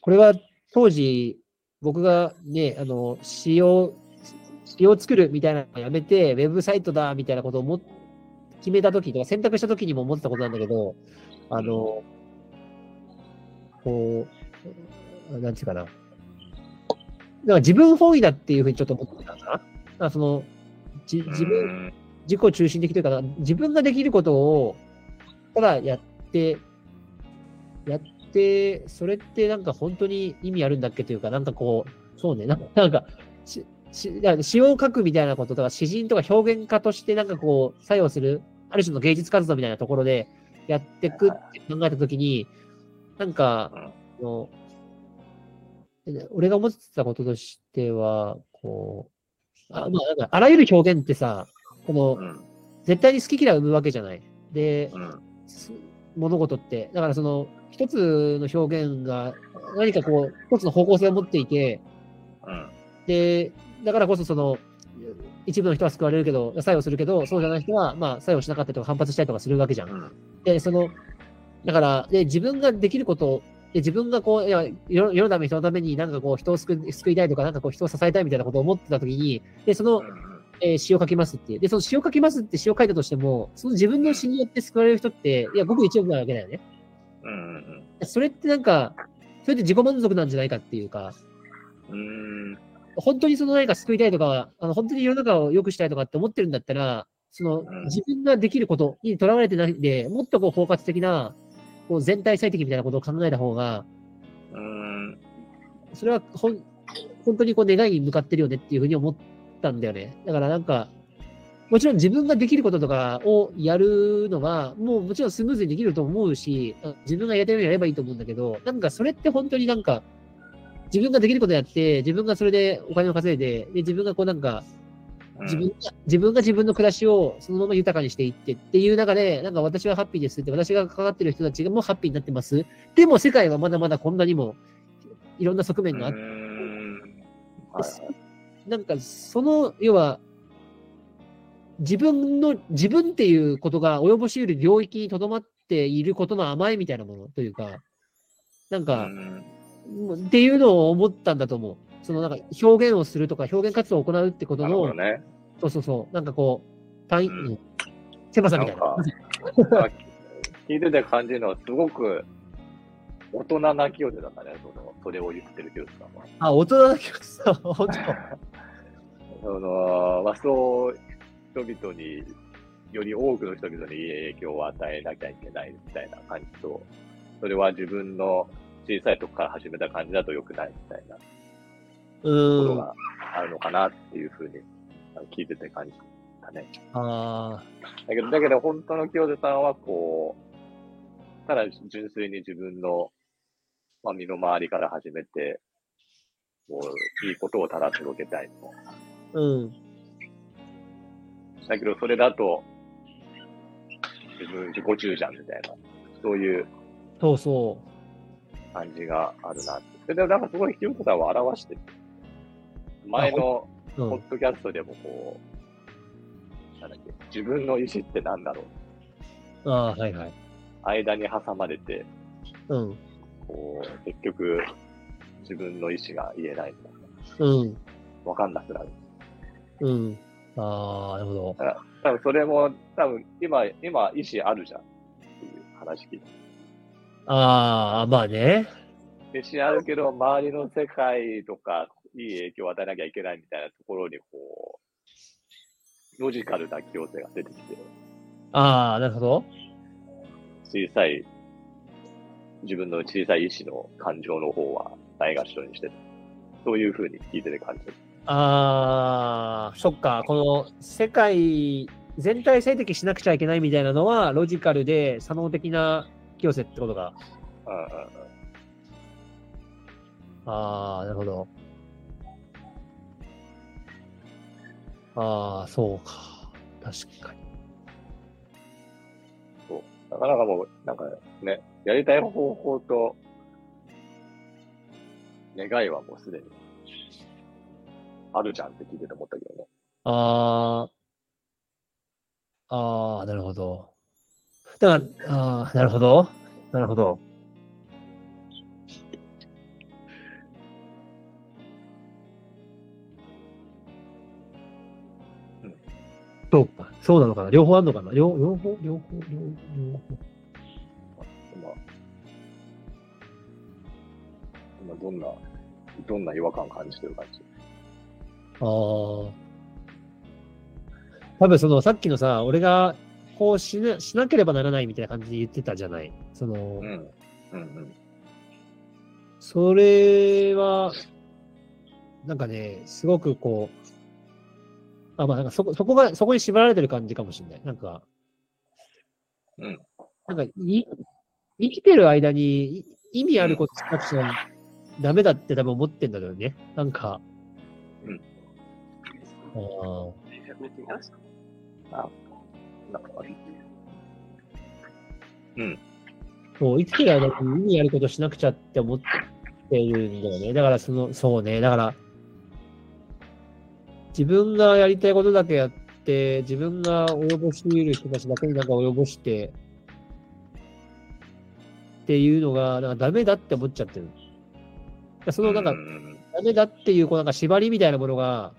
[0.00, 0.34] これは
[0.74, 1.38] 当時、
[1.80, 3.94] 僕がね、あの、仕様、
[4.64, 7.80] 仕様を作るみたいなのをやめて、ウェブサイトだみたいなことをも
[8.58, 10.96] 決めたときとか、選択したときにも思ってたことなんだけど、
[11.50, 12.02] あの、
[13.84, 14.26] こ
[15.30, 15.82] う、なんていうかな。
[15.82, 15.92] だか
[17.44, 19.44] ら自分本位だっていうふうにちょっと思ってたかな。
[19.44, 19.62] だか
[19.98, 20.42] らその、
[21.06, 21.92] じ自分、分。
[22.26, 24.76] 自己中心的というかな、自分ができることを、
[25.54, 26.00] ただやっ
[26.32, 26.58] て、
[27.86, 28.13] やって、
[28.86, 33.04] それってなんか本当に意味あるんだっけというか、なんかこう、そうね、な んか、
[33.44, 40.28] し、詩を書くみたいなこととか、詩人とか表現家としてなんかこう、作用する、ある種の芸術活動みたいなところで
[40.66, 42.46] やっていくって考えたときに、
[43.18, 44.48] なんか、あの
[46.32, 49.08] 俺が思ってたこととしては、こ
[49.70, 51.46] う、あまあ、なんかあらゆる表現ってさ、
[51.86, 52.44] この、うん。
[52.82, 54.20] 絶対に好き嫌いを生むわけじゃない。
[54.52, 54.92] で、
[56.16, 56.90] 物事って。
[56.92, 59.34] だからその、一つの表現が
[59.76, 61.80] 何かこう、一つの方向性を持っていて、
[62.46, 62.70] うん。
[63.06, 63.50] で、
[63.84, 64.58] だからこそその、
[65.44, 69.90] 一部の人は救われるけど、作用するけど、そうじゃない人は、まあ、作用しなかったりとか反発したりとかするわけじゃん。
[69.90, 70.12] うん。
[70.44, 70.88] で、その、
[71.64, 80.00] だから、で、自分ができること、で、自分がこう、いや、世世のため、人のためになんかこう、人を救い救いたいとか、なんかこう、人を支えたいみたいなことを思ってたときに、で、その、
[80.60, 81.58] えー詩を書きますっていう。
[81.58, 86.60] で、その詩を書きますって詩を書いたとしても、その自分の詩によって救われる人って、いや、ごく一部なわけだよね。
[87.24, 87.54] うん
[88.00, 88.94] うんそれってなんか、
[89.42, 91.12] それって自己満足なんじゃないかっていうか、
[91.88, 92.52] うん。
[92.52, 92.58] う
[92.96, 101.34] 本当にその何か救いたいとか、あの本当に世の中を良くしたいとかって思ってるんだったら、そのうん自分ができることにとらわれてないで、もっとこう包括的な、
[101.88, 103.84] こう全体最適みたいなことを考えた方が。
[104.52, 105.18] うん。
[105.94, 106.58] それはほん
[107.24, 109.14] 本当にこう願いに向かってるよねっていうふうに思っ
[109.62, 110.14] たんだよね。
[110.26, 110.88] だからなんか、
[111.70, 120.02] もちろん自分ができることとかをやるのは、もうもちろんスムーズにできると思うし、あ自分がやりたいようにやればいいと思うんだけど、なんかそれって本当になんか、
[120.86, 124.62] 自分ができることやって、自分がそれでお金を稼いで、で自分がこうなんか、
[125.40, 125.74] 自分が、
[126.06, 132.64] 自分が自分の暮らしをそのまま豊かにしていってっていう中で、なんか私はハッピーですって、私が関わってる人たちがもうハッピーになってます。
[132.94, 134.54] でも世界はまだまだこんなにも
[135.38, 136.18] いろんな側面があって、
[138.68, 140.20] なんかその、要は、
[141.78, 147.68] 自分の、自分っていうことが及ぼし得る領域にとどまっていることの甘えみたいなものというか、
[148.70, 149.44] なんか、うん
[149.86, 151.76] っていうのを思ったんだと思う。
[152.02, 155.22] そのなんか表現をするとか表現活動を行うってことのね。
[155.60, 156.14] そうそうそう。
[156.14, 156.62] なんかこ
[157.04, 157.58] う、単位、うんうん
[158.32, 158.82] 狭さみたいな。
[158.82, 159.88] な
[160.68, 162.24] 聞いてて感じるのは、すごく
[163.32, 166.24] 大人な清瀬だったね、そのそれを言ってる清瀬さんは。
[166.40, 167.86] あ、大人だけどさ、本
[169.40, 170.98] そのまあ、そう、
[171.54, 172.24] 人々に、
[172.92, 176.82] より多くの人々に影響を与えなきゃいけないみたいな感じと、
[177.40, 178.48] それは自分の
[178.86, 181.16] 小さいとこから始めた感じだと良くないみたいな。
[182.24, 182.94] ことが
[183.36, 184.54] あるのかなっていうふうに
[185.36, 185.92] 聞いてて感じ
[186.42, 186.66] たね。
[186.94, 187.62] あ
[188.08, 193.10] だけど、だけど本当の清瀬さんはこう、ただ純粋に自分の、
[194.02, 195.60] まあ、身の回りから始めて、
[196.68, 198.90] こう、いいことをただ届けたいみたいな。
[198.90, 198.94] あ、
[199.34, 199.83] うん。
[201.68, 202.62] だけど、それだと、
[204.38, 205.74] 自分自己中じゃんみたいな、
[206.22, 206.66] そういう
[207.20, 207.78] そうそ
[208.72, 209.84] 感じがあるなって。
[210.02, 211.80] それで、なんかすごい清子さんを表してる。
[213.06, 214.02] 前のう。
[214.02, 214.10] うん。
[214.10, 215.40] ポッドキャストでもこ
[216.78, 218.62] う、なんだっけ、自分の意思ってなんだろ
[219.64, 219.70] う。
[219.70, 220.32] ああ、はいはい。
[220.84, 222.04] 間に挟まれて、
[222.68, 222.98] うん。
[223.46, 224.64] こう、結局、
[225.42, 226.74] 自分の意思が言えない
[227.38, 227.72] うん。
[227.72, 227.78] な。
[228.24, 228.88] わかんなくなる。
[229.80, 230.18] うん。
[230.56, 231.56] ああ、なるほど。
[232.02, 234.84] 多分それも、多分今、今、意思あるじゃんっ
[235.40, 236.26] ていう話聞いて。
[237.26, 238.66] ああ、まあね。
[239.34, 244.78] 意思あるけど、周りの世界とか、いい影響を与えなきゃいけないみたいなところに、こ
[246.18, 247.76] う、ロジカルな強制が出てきて、
[248.52, 249.44] ああ、なるほど。
[250.64, 251.24] 小さい、
[252.62, 255.92] 自分の小さい意志の感情の方はないがしろにしてる。
[256.64, 257.94] そういうふうに聞いてて感じる。
[258.26, 260.22] ああ、そっか。
[260.26, 266.08] この世界全体最適しなくちゃいけないみたいなのは、ロジカルで、左脳的な
[266.38, 267.12] 清瀬ってことが。
[270.46, 271.48] ああ、なるほど。
[275.16, 276.50] ああ、そうか。
[276.82, 277.38] 確かに。
[279.68, 280.12] そう。
[280.12, 281.04] なかなかもう、なんか
[281.42, 283.16] ね、やりたい方法と、
[285.56, 286.44] 願いはもうすでに、
[288.36, 289.66] あるじゃんって聞いてて思ったけどね。
[290.02, 290.88] あ
[292.68, 293.90] あ、ああ、なるほど。
[294.80, 296.28] だから、ああ、なるほど。
[296.72, 297.18] なるほど。
[305.62, 305.74] うん
[306.50, 306.92] そうか。
[307.02, 309.12] そうなのかな両方あるのかな両両方両方？
[309.12, 309.20] 両方？
[309.30, 310.00] 両方
[311.54, 311.70] 今、
[314.82, 315.26] 今どんな、
[316.06, 317.40] どんな違和感感じてる感じ？
[318.60, 318.64] ああ。
[321.38, 322.94] 多分そのさっきのさ、俺が
[323.38, 326.12] こうしなしなければならないみたいな感じで言ってたじゃない。
[326.32, 326.82] その、うん。
[326.82, 327.10] うん
[327.52, 327.94] うん。
[329.40, 330.92] それは、
[332.24, 333.92] なんかね、すごくこう、
[335.16, 337.60] あ、まあなんかそこ、そこが、そこに縛られてる感じかもしれない。
[337.64, 338.02] なんか、
[339.58, 339.78] うん。
[340.28, 340.86] なんかい、
[341.60, 344.32] 生きてる間にい意味あることしなくちゃ
[345.00, 346.56] ダメだって多分思ってんだろうね。
[346.74, 347.20] なんか。
[348.04, 348.20] うん。
[349.54, 350.12] あー
[351.92, 352.08] あ、
[352.92, 353.10] なんか、
[355.56, 355.78] うん。
[356.58, 359.00] そう、生きてる間に意味あることしなくちゃって思っ
[359.70, 360.52] てるんだよね。
[360.52, 361.60] だからその、そうね。
[361.60, 361.94] だから、
[364.10, 365.70] 自分がやりたいことだけやっ
[366.04, 369.52] て、自分が及ぼし得る人たちだけになんか及ぼして、
[372.02, 374.08] っていうのが、なんかダメだって思っちゃってる。
[375.30, 378.52] そのなんかう、んダメだっていう、こうなんか縛りみたいなものが、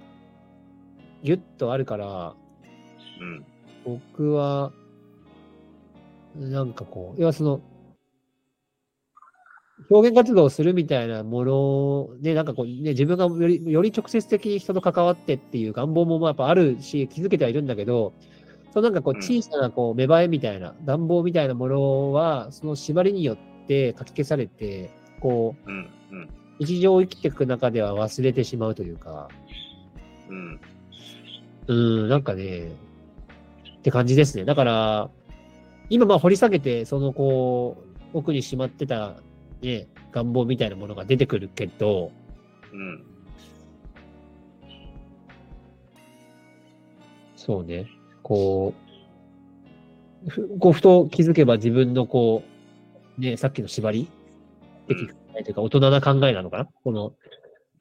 [1.26, 2.36] ぎゅっとあるから、
[3.20, 3.46] うん。
[3.84, 4.72] 僕は、
[6.36, 7.62] なんかこう、要はその、
[9.90, 11.44] 表現活動をするみたいなも
[12.14, 18.14] ので、なんかこう、ね、自分がよりより直接的に人と関わってっていう願望もまあやっぱあるし、気づけてはいるんだけど、
[18.72, 25.70] そのなんかこう、小さなこう芽生えみたいな、願望みたいなものは、その縛りによってかき消されて、こう
[26.60, 29.28] 日常を生きていく中では忘れてしまうというか、
[30.30, 30.60] うん。
[31.68, 32.72] うん、なんかね、
[33.78, 34.46] って感じですね。
[34.46, 35.10] だから、
[35.90, 37.78] 今まあ掘り下げて、そのこ
[38.14, 39.16] う、奥にしまってた、
[39.62, 42.12] ね、願望みたいなものが出てくるけど、
[42.72, 43.04] うん。
[47.36, 47.88] そうね、
[48.24, 48.74] こ
[50.26, 52.44] う、ふこうふと気づけば自分のこ
[53.18, 54.10] う、ね、さっきの縛り
[54.88, 56.68] 的考えというか、大人な考えなのかな？
[56.84, 57.14] この、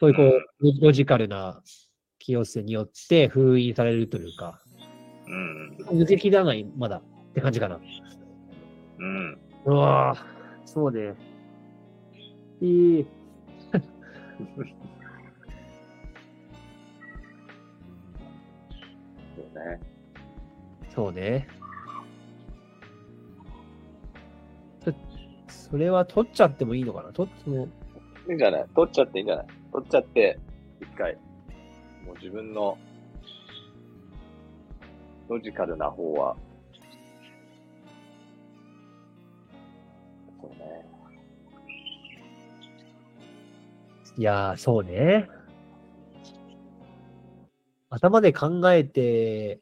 [0.01, 1.63] そういうこう、ロジカルな
[2.25, 4.59] 清瀬によって封印されるというか、
[5.27, 5.31] う
[5.95, 6.01] ん。
[6.01, 7.03] 抜けきらない、まだっ
[7.35, 7.79] て感じかな。
[8.99, 9.39] うん。
[9.67, 10.19] うわぁ、
[10.67, 11.15] そうね。
[12.63, 13.07] いい。
[19.37, 19.81] そうね。
[20.95, 21.47] そうね。
[24.83, 24.93] そ
[25.71, 27.13] それは取っちゃってもいいのかな？
[27.13, 27.69] 取っそのい
[28.31, 28.67] いんじゃない？
[28.75, 29.47] 取っちゃっていいんじゃない？
[29.73, 30.39] 取っちゃって、
[30.81, 31.19] 一回。
[32.05, 32.77] もう自分の
[35.29, 36.37] ロジカルな方は、
[40.41, 40.87] そうね。
[44.17, 45.29] いやー、そうね。
[47.91, 49.61] 頭で考えて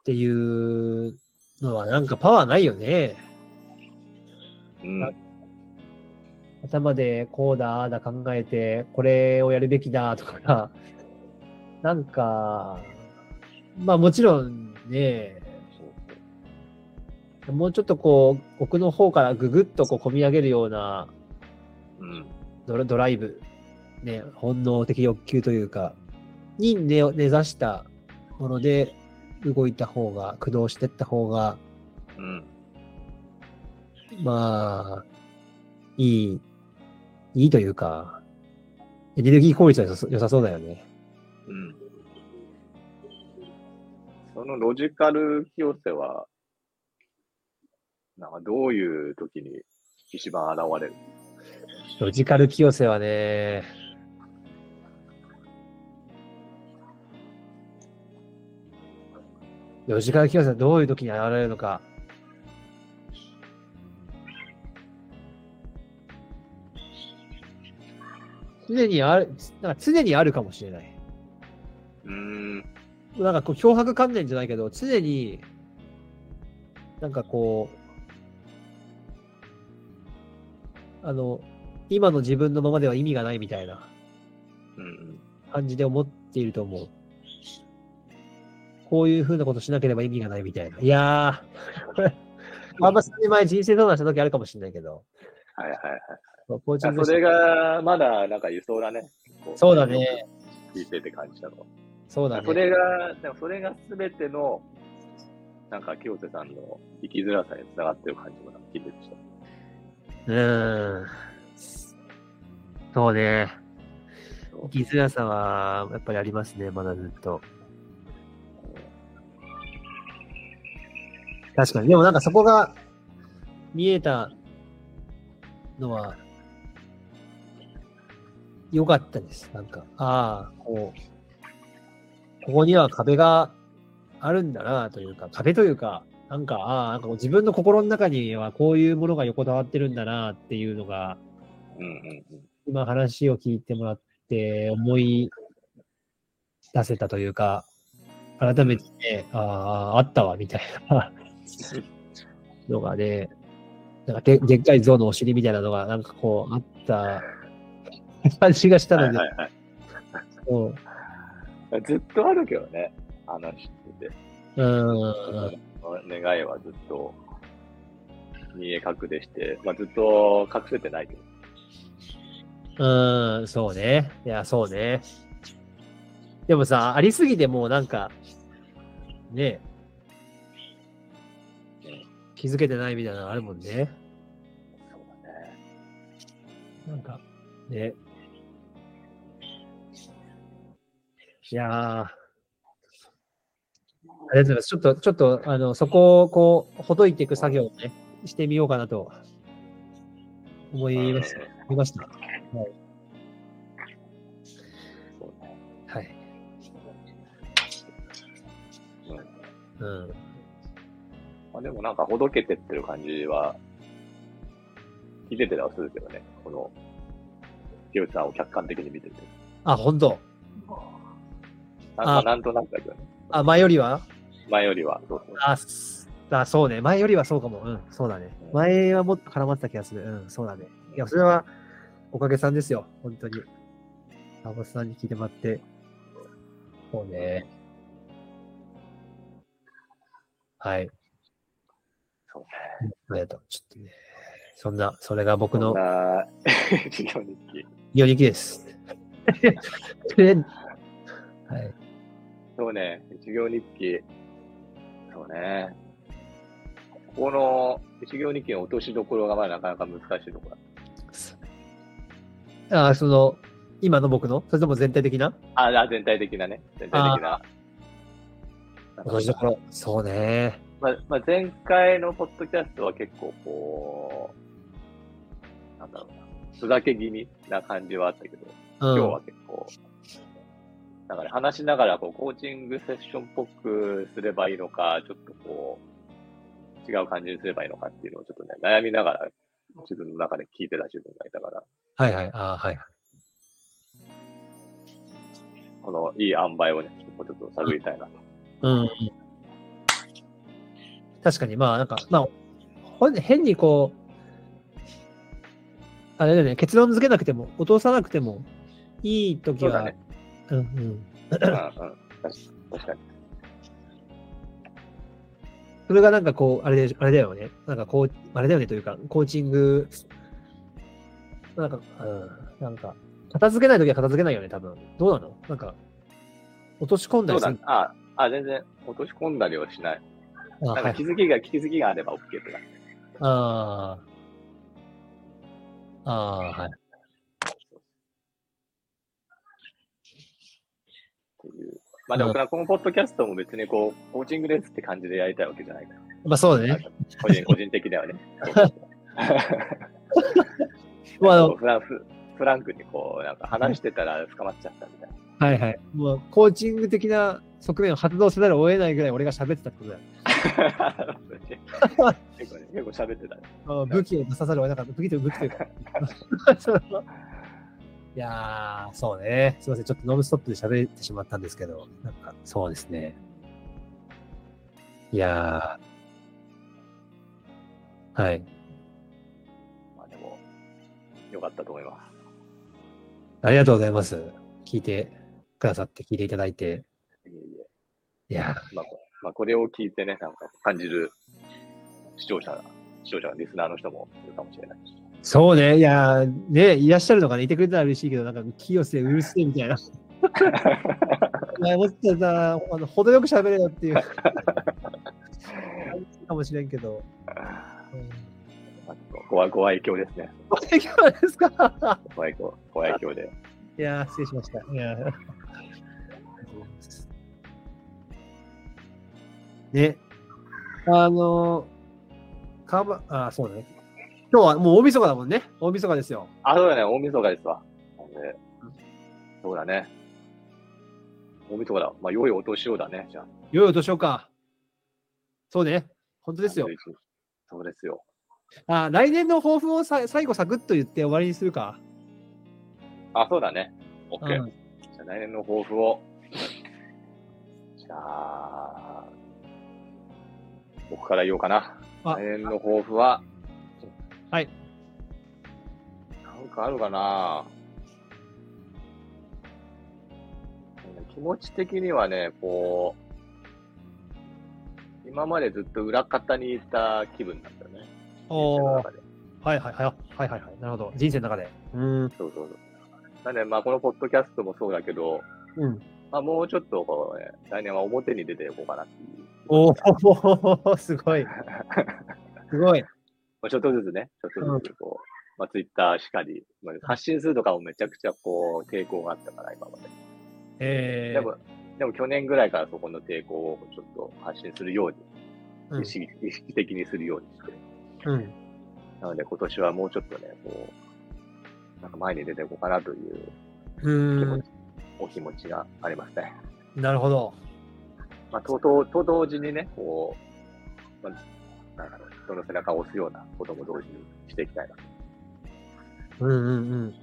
[0.00, 1.16] っていう
[1.60, 3.16] のはなんかパワーないよね。
[4.82, 5.23] うん。
[6.64, 10.70] 頭でこうだ、ああだ考えて、これをやるべきだとか、
[11.82, 12.80] なんか、
[13.78, 15.40] まあもちろんね、
[17.50, 21.08] もうちょっとこう、奥の方からぐぐっとこう込み上げるような
[22.00, 22.26] うん。
[22.66, 23.40] ドラドライブ、
[24.02, 25.94] ね、本能的欲求というか、
[26.58, 27.84] に根を根ざした
[28.38, 28.94] もので
[29.44, 31.56] 動いた方が、駆動していった方が、
[32.16, 32.44] うん。
[34.22, 35.04] まあ、
[35.96, 36.40] いい、
[37.34, 38.20] いいというか、
[39.16, 40.84] エネルギー効率は良さそうだよね。
[41.48, 41.74] うん。
[44.34, 46.26] そのロジカル清瀬は、
[48.16, 49.62] なんかどういう時に
[50.12, 50.94] 一番現れる？
[52.00, 53.64] ロジカル清瀬はね、
[59.86, 61.80] ロジカル清瀬はどういう時に現れるのか。
[68.68, 70.94] 常にある、なんか常にあるかもしれない。
[72.04, 72.64] うーん。
[73.18, 75.40] なんかこう、脅迫観念じゃないけど、常に、
[77.00, 77.68] なんかこ
[81.02, 81.40] う、あの、
[81.90, 83.86] 今の自分のままでは意味がないみたいな
[84.78, 85.20] うん。
[85.52, 86.88] 感じで思っていると思う。
[88.88, 90.78] こういう風なことしなければ意味がないみたいな。
[90.78, 92.12] いやー、
[92.82, 95.04] あんま3年前人生相談した時あるかもしれないけど、
[95.56, 96.00] はいはいはい。
[96.46, 99.10] コーチングあそれが、まだなんか輸送だね。
[99.44, 100.26] こそうだね。
[100.74, 101.66] 聞いてて感じたのは。
[102.08, 102.42] そうだね。
[102.46, 104.60] それが、でもそれがすべての、
[105.70, 109.16] なんか清瀬さんの生きづらさにつながってる感じもなんか聞いてました。
[110.26, 111.06] うーん。
[112.92, 113.48] そうね。
[114.64, 117.40] 生きづらさは、やっぱりありますね、まだずっと。
[121.56, 121.88] 確かに。
[121.88, 122.74] でもなんかそこが
[123.74, 124.30] 見えた
[125.78, 126.16] のは、
[128.74, 129.50] 良かったです。
[129.54, 133.52] なんか、ああ、こう、ここには壁が
[134.20, 141.16] あるんだなというか、壁というか、なんか、ああ、なんか自分の心の中にはこういうものが横たわってるんだなっていうのが、
[141.78, 142.40] うんうんうん。
[142.66, 145.30] 今話を聞いてもらって思い
[146.74, 147.64] 出せたというか、
[148.40, 149.38] 改めてね、あ
[149.94, 151.12] あ、あったわ、みたいな
[152.68, 153.28] のがね、
[154.06, 157.22] なんかででっかい象のお尻みたいなのがなんかこうあった
[158.40, 159.50] 感じがしたので、はいはいはい。
[160.46, 160.74] そう
[161.86, 162.92] ずっとあるけどね、
[163.26, 164.14] 話してて。
[164.56, 167.14] うーん、願いはずっと
[168.54, 171.20] 見え隠れして、まあ、ずっと隠せてないけど。
[172.78, 174.10] うーん、そうね。
[174.24, 175.02] いや、そうね。
[176.46, 178.10] でもさ、ありすぎてもうなんか、
[179.32, 179.60] ね
[182.36, 183.64] 気づけてないみたいなのあるもんね。
[184.90, 185.56] そうだね。
[186.86, 187.18] なんか、
[187.70, 187.94] ね。
[191.50, 191.70] いやー。
[191.70, 192.10] あ
[194.06, 194.68] りがとうございます。
[194.68, 197.92] ちょっと、ちょっと、あの、そこを、こう、ほどいていく作業をね、
[198.24, 199.12] してみようかなと
[200.72, 201.40] 思いました。
[201.40, 202.02] うん思いました。
[202.02, 202.08] そ
[205.26, 205.54] うね
[205.86, 206.14] はい。
[209.78, 210.08] うんうん。
[211.52, 213.56] まあ、でもなんかほどけてってる感じは、
[215.30, 216.22] 聞いててはするけどね。
[216.42, 216.70] この、
[217.92, 219.16] ヒロさんを客観的に見てて。
[219.64, 220.18] あ、本当
[221.96, 222.68] あなんかなんとなく。
[223.30, 224.00] あ、前よりは？
[224.50, 225.00] 前よりは。
[225.08, 225.36] そうそう
[226.30, 226.80] あ、そうね。
[226.80, 227.60] 前よりはそうかも。
[227.60, 228.28] うん、そうだね。
[228.52, 230.02] 前はもっと絡まってた気がする。
[230.02, 230.66] うん、そうだね。
[230.96, 231.44] いや、それは
[232.12, 232.86] おかげさんですよ。
[233.02, 233.40] 本当に。
[234.44, 235.60] ラボスさんに聞いてもらって。
[236.92, 237.46] そうね。
[240.58, 240.90] はい。
[242.32, 242.42] そう
[242.84, 242.92] ね。
[243.10, 243.40] ありがとう。
[243.48, 243.90] ちょっとね。
[244.56, 245.74] そんな、それが僕の
[246.90, 247.66] 授業日記。
[247.94, 248.66] 4日です。
[250.16, 250.34] で
[251.48, 251.83] はい。
[252.56, 254.00] そうね、授業日記。
[255.12, 255.74] そうね。
[256.90, 260.56] ここの授業日記の落としどころがまだなかなか難しいところ
[262.70, 262.88] だ。
[262.88, 263.36] あ、その、
[263.80, 264.42] 今の僕の？
[264.48, 265.34] それとも全体的な？
[265.54, 266.62] あ、あ全体的なね。
[266.78, 267.42] 全体的な。
[269.04, 269.58] 同じところ。
[269.70, 270.60] そうね。
[270.80, 274.30] まあ、まあ、前回のポッドキャストは結構こ
[275.76, 276.14] う、なんだろうな、
[276.58, 278.46] ふざけ気味な感じはあったけど、
[278.80, 278.98] うん。
[278.98, 279.66] 今日は結構、
[281.08, 285.78] なんかね、話しながらこうコーチングセッションっぽくすればいいのか、ちょっとこ
[286.86, 289.28] う、違う感じにすればいいのかっていうのをちょっとね、悩みながら
[289.82, 291.62] 自分の中で聞いてた自分がいたから、
[291.96, 292.30] はいはい。
[292.32, 292.78] あはい。
[295.82, 298.12] このいい塩梅をね、ちょっと探りたいなと。
[298.62, 298.90] うん。
[301.22, 302.28] 確かに、まあ、なんか、まあ、
[302.82, 304.04] ほん変にこう、
[306.16, 308.42] あれだよね、結論付けなくても、落とさなくても
[309.02, 309.96] いいときは、ね。
[310.50, 310.64] うんうん。
[310.64, 311.00] うんうん。
[311.38, 311.46] 確
[312.86, 313.00] かに。
[315.86, 317.50] それがなんかこう、あれで、あれだよね。
[317.66, 319.88] なんかこう、あれだよねというか、コーチング、
[321.56, 322.30] なんか、うん、
[322.60, 322.94] なんか、
[323.32, 324.78] 片付けないときは片付けないよね、多分。
[324.98, 325.36] どうなの？
[325.48, 325.74] なんか、
[326.80, 327.58] 落とし込んだりする？。
[327.66, 330.00] あ、あ、全然落とし込んだりはしない。
[330.60, 331.04] なんか気。
[331.04, 332.66] づきが、気づきがあれば OK って感じ。
[333.20, 333.98] あ
[336.06, 336.10] あ。
[336.10, 336.68] ああ、はい。
[336.68, 336.72] っ
[341.42, 341.80] ていう。
[342.06, 346.00] まあでも、このポッドキャストも別にこう、コーチングですって感じでやりたいわけじゃないから。
[346.24, 346.86] まあそうだね。
[347.22, 348.14] 個人、 個人的ではね。
[351.20, 355.46] まあ フランフフランクにこう、なんか話してたら捕まっちゃったみたいな。
[355.46, 355.78] はいはい。
[355.94, 360.00] もう、コーチング的な側面を発動せざるを得ないぐらい俺が喋ってたってことだよ。
[362.38, 363.42] 結構ね、結構喋ってたね。
[363.66, 364.92] あ武器を出さざるを得なかった。
[364.92, 365.66] 武器と武器というか。
[368.16, 369.56] いやー、そうね。
[369.60, 369.84] すいません。
[369.84, 373.16] ちょっとノンストップで喋ってしまったんですけど、なんか、そうですね。
[375.10, 378.22] いやー。
[378.22, 378.40] はい。
[379.96, 380.38] まあでも、
[381.32, 382.14] よかったと思います。
[383.42, 384.16] ありがとうございます。
[384.64, 385.10] 聞いて
[385.58, 386.84] くださって、聞いていただいて。
[387.26, 387.66] いえいえ
[388.28, 391.10] いやまあ、こまあ、これを聞いてね、なんか感じる
[392.16, 392.62] 視聴者が、
[393.02, 395.03] 視聴者がリスナーの人もいるかもしれないし。
[395.24, 395.78] ー、そうね。
[395.78, 397.44] いやー、ね、いらっしゃるのかね。
[397.44, 399.76] いてくれたら嬉しいけど、なんか、清瀬うるせえみたいな。
[401.76, 403.94] もっとさ、あの程よく喋れよっていう。
[406.26, 407.02] かもしれんけど。
[407.26, 408.08] うん
[408.86, 408.96] まあ
[409.30, 410.30] ご愛ご愛嬌ですね。
[410.50, 411.98] ご提供ですか？
[412.14, 413.32] ご愛嬌、ご愛嬌で。
[413.78, 414.58] いやー、失礼しました。
[414.60, 415.12] いやー
[419.72, 419.96] ね。
[420.86, 423.64] あのー、かば、あ、そうだね。
[424.34, 425.44] 今日はもう大晦日だもんね。
[425.60, 426.26] 大晦日ですよ。
[426.42, 427.62] あ、そうだね、大晦日ですわ。
[427.96, 428.36] なんで
[429.40, 429.88] そうだね。
[431.48, 431.92] 大晦日だ。
[432.02, 433.26] まあ、良いお年をだね、じゃあ。
[433.52, 434.28] 良いお年をか。
[435.50, 435.86] そうね。
[436.22, 436.66] 本当ですよ。
[437.48, 438.02] そうですよ。
[438.66, 441.78] あ、来年の抱負をさ最後サクッと言って終わりにするか。
[443.12, 443.72] あ、そうだね。
[444.10, 444.42] う OK。
[444.42, 446.00] んじゃあ来年の抱負を。
[447.76, 449.04] じゃあ、
[450.90, 451.78] 僕から言おうかな。
[452.02, 453.22] あ来年の抱負は、
[454.34, 454.48] はい。
[456.24, 457.44] なんかあるかな
[461.14, 462.96] 気持ち的にはね、こ
[465.04, 467.88] う、今までずっと裏方にいた気分なんだよね。
[468.28, 468.98] おー中で
[469.44, 469.84] はいはいはい。
[469.84, 470.40] はいはいはい。
[470.60, 470.92] なるほど。
[470.96, 471.48] 人生の中で。
[471.72, 472.10] うん。
[472.18, 472.58] そうそうそう。
[473.24, 475.20] なんで、まあ、このポッドキャストもそうだけど、
[475.56, 475.80] うん。
[476.10, 479.24] まあ、もうちょっとこう、ね、来年は表に出ていこうかなっていう。
[479.46, 479.72] お
[480.64, 481.24] お すごい。
[482.50, 482.84] すごい。
[483.44, 485.04] まあ、ちょっとずつね、ちょっとずつこう、
[485.36, 489.84] まあ、ツイッターしかり、まあ、発信するとかもめちゃくちゃこう、抵抗があったから、今まで。
[490.60, 491.36] えー、でも、
[491.78, 494.96] でも去年ぐらいからそこの抵抗をちょっと発信するように、
[495.70, 496.06] うん意識
[496.54, 497.52] 的にするようにして、
[498.06, 498.32] うん。
[499.02, 500.68] なので今年はもうちょっとね、こ
[501.78, 503.32] う、なんか前に出ていこうかなという
[503.82, 504.44] うーん。
[504.98, 506.32] お気持ちがありますね。
[506.76, 507.34] なるほど。
[508.32, 510.16] まあ、ととと同時にね、こ
[511.02, 511.33] う、まあ、
[512.24, 514.74] 人の背中を押すようなことも同時にしていきたいな。
[516.20, 516.94] うんうんうん。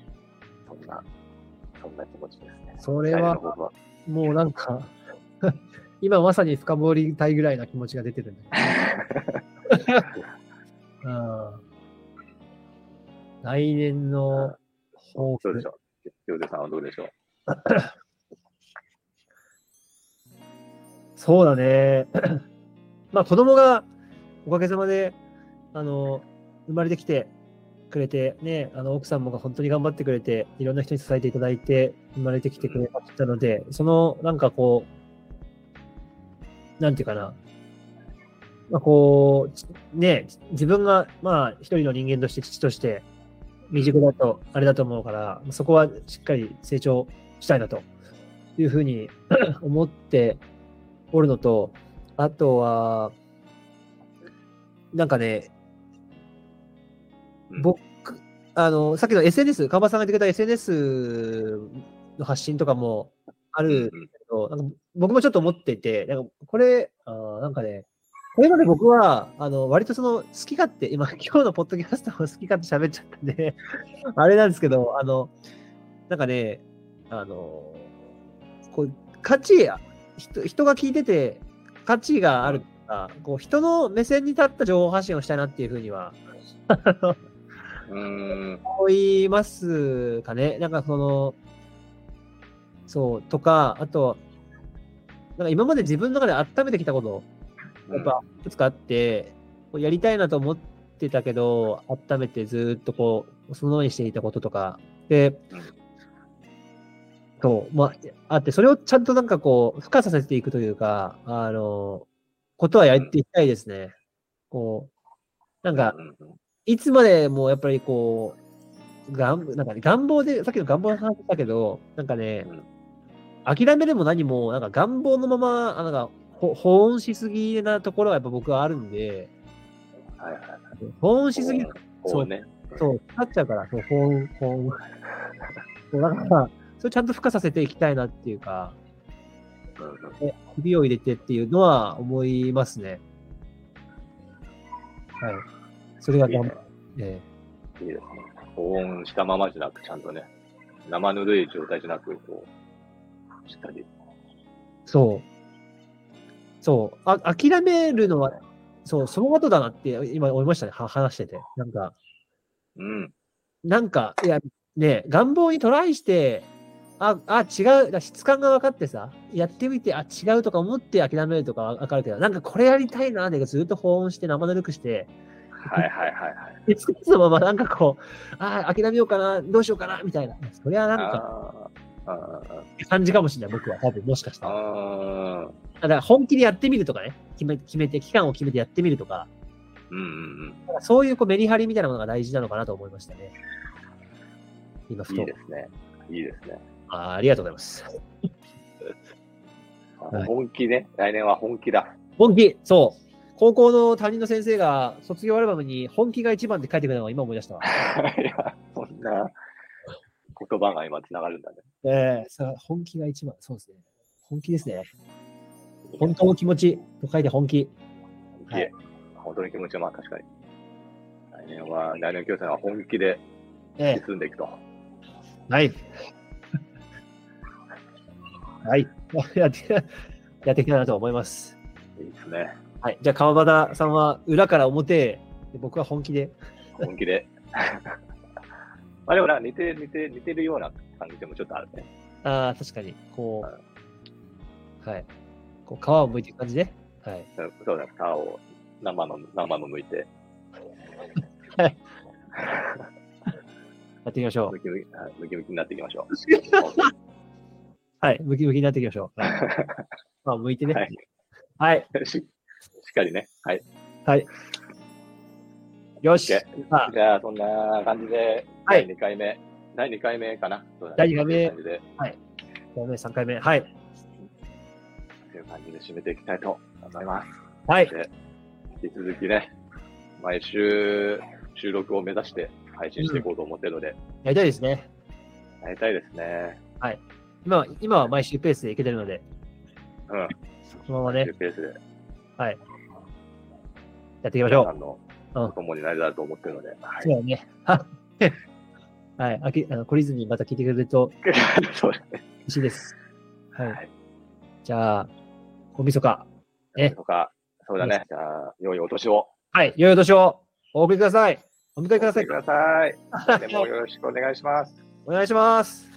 [0.67, 1.03] そんな、
[1.81, 2.75] そんな気持ちですね。
[2.79, 3.71] それはは
[4.07, 4.81] もうなんか、
[6.01, 9.99] 今まさに深掘りたいぐらいな気持ちが出てるんだけど。
[11.09, 11.71] うん
[13.43, 14.55] 来年の
[15.13, 15.67] 抱負どうでし。
[15.67, 17.09] ょうヨゼさんはどうでしょう
[21.15, 22.07] そうだね。
[23.11, 23.83] まあ子供が
[24.45, 25.13] おかげさまで、
[25.73, 26.21] あの、
[26.67, 27.27] 生まれてきて
[27.89, 34.85] くれて、ね、あの奥さんもが本当に頑張ってくれて、いろんな人に支えていただいて、生まれてきてくれたので、その、なんかこ
[36.79, 37.33] う、なんていうかな。
[38.71, 39.49] まあこ
[39.93, 43.03] う、ね、自分が、まあ一人の人間として、父として、
[43.69, 47.07] 未熟だと、あれだと思うから、そこはしっかり成長
[47.39, 47.81] したいなと
[48.57, 49.09] いうふうに
[49.61, 50.37] 思って
[51.11, 51.71] おるのと、
[52.17, 53.11] あとは、
[54.93, 55.51] なんかね、
[57.49, 57.61] うん。
[57.61, 57.79] 僕、
[58.55, 61.59] あの、さっきの SNS、川場さんが言ってくれた SNS
[62.17, 63.11] の発信とかも
[63.53, 67.85] あるうんけど、なんか僕もちょっと思っていて、なんかこれ、あーなんかね、
[68.35, 73.55] これまで僕は、あの、割とその、好き勝手、今、 今日のポッドキャストも好き勝手喋っちゃったんで、
[74.15, 75.29] あれなんですけど、あの、
[76.07, 76.61] なんかね、
[77.09, 77.73] あの、
[78.71, 79.69] こう、価値、
[80.17, 81.39] 人人が聞いてて、
[81.85, 86.13] 価値があるとか、こう、人の目線に立った情報発信をしたいなっていうふうには。
[87.89, 90.57] 思いますかね。
[90.59, 91.33] なんかその、
[92.87, 94.17] そう、とか、あと、
[95.37, 97.23] なんか今まで自分の中で温めてきたこと、
[97.89, 99.33] やっぱいくつかあって、
[99.71, 100.57] こうやりたいなと思っ
[100.99, 104.79] てたけど、温めてずーっとこう、そのままにしていたこととか、
[105.09, 105.61] でうん、
[107.41, 107.93] そう、まあ、
[108.29, 112.07] あって、それをちゃんとなんかこう、付加させていくというか、あの、
[112.61, 113.91] ことはやっていきたいですね。
[114.51, 115.95] こう、なんか、
[116.67, 118.35] いつまでもやっぱりこ
[119.09, 122.45] う、がんなんかね、願望で、さっきの願望の話だけど、なんかね、
[123.45, 129.27] 諦めでも何も、なんか願望のまま、あなんか、ほ保温しすぎなところはやっぱ僕はあるんで、
[130.17, 130.41] はいはい。
[131.01, 131.69] 保温しすぎる
[132.03, 132.43] こうね。
[132.77, 134.69] そう、かっちゃうから、そう保温、保温。
[135.89, 138.71] そうだから、それちゃんと付加させていきたいなっていうか、
[139.81, 142.99] うんうんねひびを入れてっていうのは思いますね。
[145.21, 145.33] はい。
[145.99, 146.55] それが頑張
[146.99, 147.19] え
[147.81, 148.05] いいですね。
[148.55, 150.23] 保温したままじゃなく、ちゃんとね、
[150.89, 152.43] 生ぬるい状態じゃなく、こ
[153.45, 153.79] う、しっかり。
[153.79, 153.85] え
[154.85, 156.63] そう。
[156.63, 156.97] そう。
[157.05, 158.33] あ諦めるのは、
[158.83, 160.71] そう、その後だなって今思いましたね。
[160.73, 161.39] は話してて。
[161.55, 161.93] なんか、
[162.77, 163.13] うん。
[163.63, 164.39] なんか、いや、
[164.75, 166.43] ね、願望にトライして、
[167.03, 175.07] あ、あ、違う、質感が分かってさ、やってみて、あ、違うとか思って諦めるとかわかるけど、なんかこれやりたいな、でずっと保温して生ぬるくして、
[175.49, 176.65] はいはいはいはい。
[176.67, 180.35] で、つのままなんかこう、ああ、諦めようかな、どうしようかな、みたいな。
[180.63, 181.71] そりゃなんか、
[182.87, 183.77] 感じかもしれない、僕は。
[183.79, 184.53] 多分、もしかしたら。
[184.55, 189.27] あーだから本気でやってみるとかね、決め決めて、期間を決めてやってみるとか、
[189.89, 193.33] うんうんなんかそういうこうメリハリみたいなものが大事なのかなと思いましたね。
[194.89, 195.25] 今、ふとい。
[195.25, 195.67] ですね。
[196.11, 196.70] いいですね。
[196.91, 197.85] あーありがとうございます。
[200.27, 200.87] 本気ね。
[200.97, 201.95] 来年は本気だ。
[202.17, 203.01] 本気、そう。
[203.37, 207.61] 高校の担任の先生が卒業アルバムに本気が一番って書いてくれたのが今思い出したわ。
[208.19, 209.31] いや、そんな
[210.49, 211.57] 言葉が今つながるんだね。
[211.83, 213.77] ええさ本気が一番、そうですね。
[214.29, 214.83] 本気ですね。
[215.99, 217.69] 本当の気持ちと書いて本気。
[218.37, 218.71] 本気、はい
[219.15, 220.23] 本当に気持ちはまあ確かに。
[221.31, 223.19] 来年は、来年の教師は本気で
[223.77, 224.49] ええ進んでいくと。
[225.49, 225.71] はい。
[228.65, 228.87] はい。
[229.35, 229.73] やって、
[230.45, 231.57] やっていきたいなと思います。
[231.99, 232.55] いいですね。
[232.81, 232.97] はい。
[233.01, 235.19] じゃあ、川端さんは裏から表
[235.59, 236.31] 僕は本気で。
[236.73, 237.27] 本気で。
[239.05, 241.85] まあでもなんか似て似て似てるような感じでもちょっとあるね。
[242.23, 243.43] ああ、確かに、こ
[244.85, 245.05] う、はい。
[245.65, 246.71] こう皮を剥いていく感じで。
[247.01, 247.25] はい。
[247.35, 248.39] そうだ、皮を
[248.81, 250.07] 生の、生の剥いて、
[251.57, 251.67] や
[254.09, 254.59] っていきましょうム。
[254.59, 257.10] キムキはいムキムキになっていきましょう。
[258.01, 258.19] はい。
[258.23, 259.21] ムキムキになっていきましょう。
[259.21, 259.31] はい。
[260.25, 260.73] まあ、剥いてね。
[260.73, 260.81] は
[261.59, 262.05] はいい。
[262.05, 262.23] ししっ
[262.95, 263.27] かりね。
[263.43, 263.61] はい。
[264.05, 264.25] はい。
[266.01, 266.25] よし。
[266.25, 269.39] じゃあ、そんな感じで、はい第2回目、
[269.75, 270.65] 第2回目かな？
[270.97, 271.81] 第二回目という感じで、
[272.75, 273.39] 3回目。
[273.39, 273.61] はい。
[275.31, 277.27] という感じで締めていきたいと思います。
[277.67, 277.87] はい。
[277.87, 278.09] で、
[278.81, 279.51] 引き続きね、
[280.23, 281.19] 毎週、
[281.53, 284.89] 収録を目指して配信していこうと思ってるので、やりたいですね。
[285.61, 286.59] やりたいですね。
[287.45, 289.21] 今は、今は毎週ペースでいけてるので、
[290.09, 290.27] うん。
[290.85, 291.73] そのままねペースで、や
[294.29, 294.63] っていきましょう。
[294.63, 294.99] 皆さんの
[295.33, 297.47] うんお供になれたらと思ってるので、はいそうだね。
[299.17, 299.39] はい。
[299.43, 301.11] あきあの懲りずにまた聞いてくれると
[301.73, 302.23] そうですね。
[302.41, 302.95] 嬉しいです。
[303.51, 303.71] はい。
[303.71, 303.89] はい
[304.63, 305.07] じゃあ、
[305.73, 306.25] 大晦日。
[306.75, 307.31] ねとか、
[307.67, 308.05] そうだね。
[308.07, 309.73] じゃあ、良いお年をはい。
[309.75, 310.41] 良いお年を
[310.73, 311.39] お送りください。
[311.75, 312.43] お迎えくださいお迎えく。
[312.43, 312.87] ださ
[313.37, 313.39] い。
[313.39, 314.83] でもよろしくお願いします。
[315.05, 315.90] お願いします。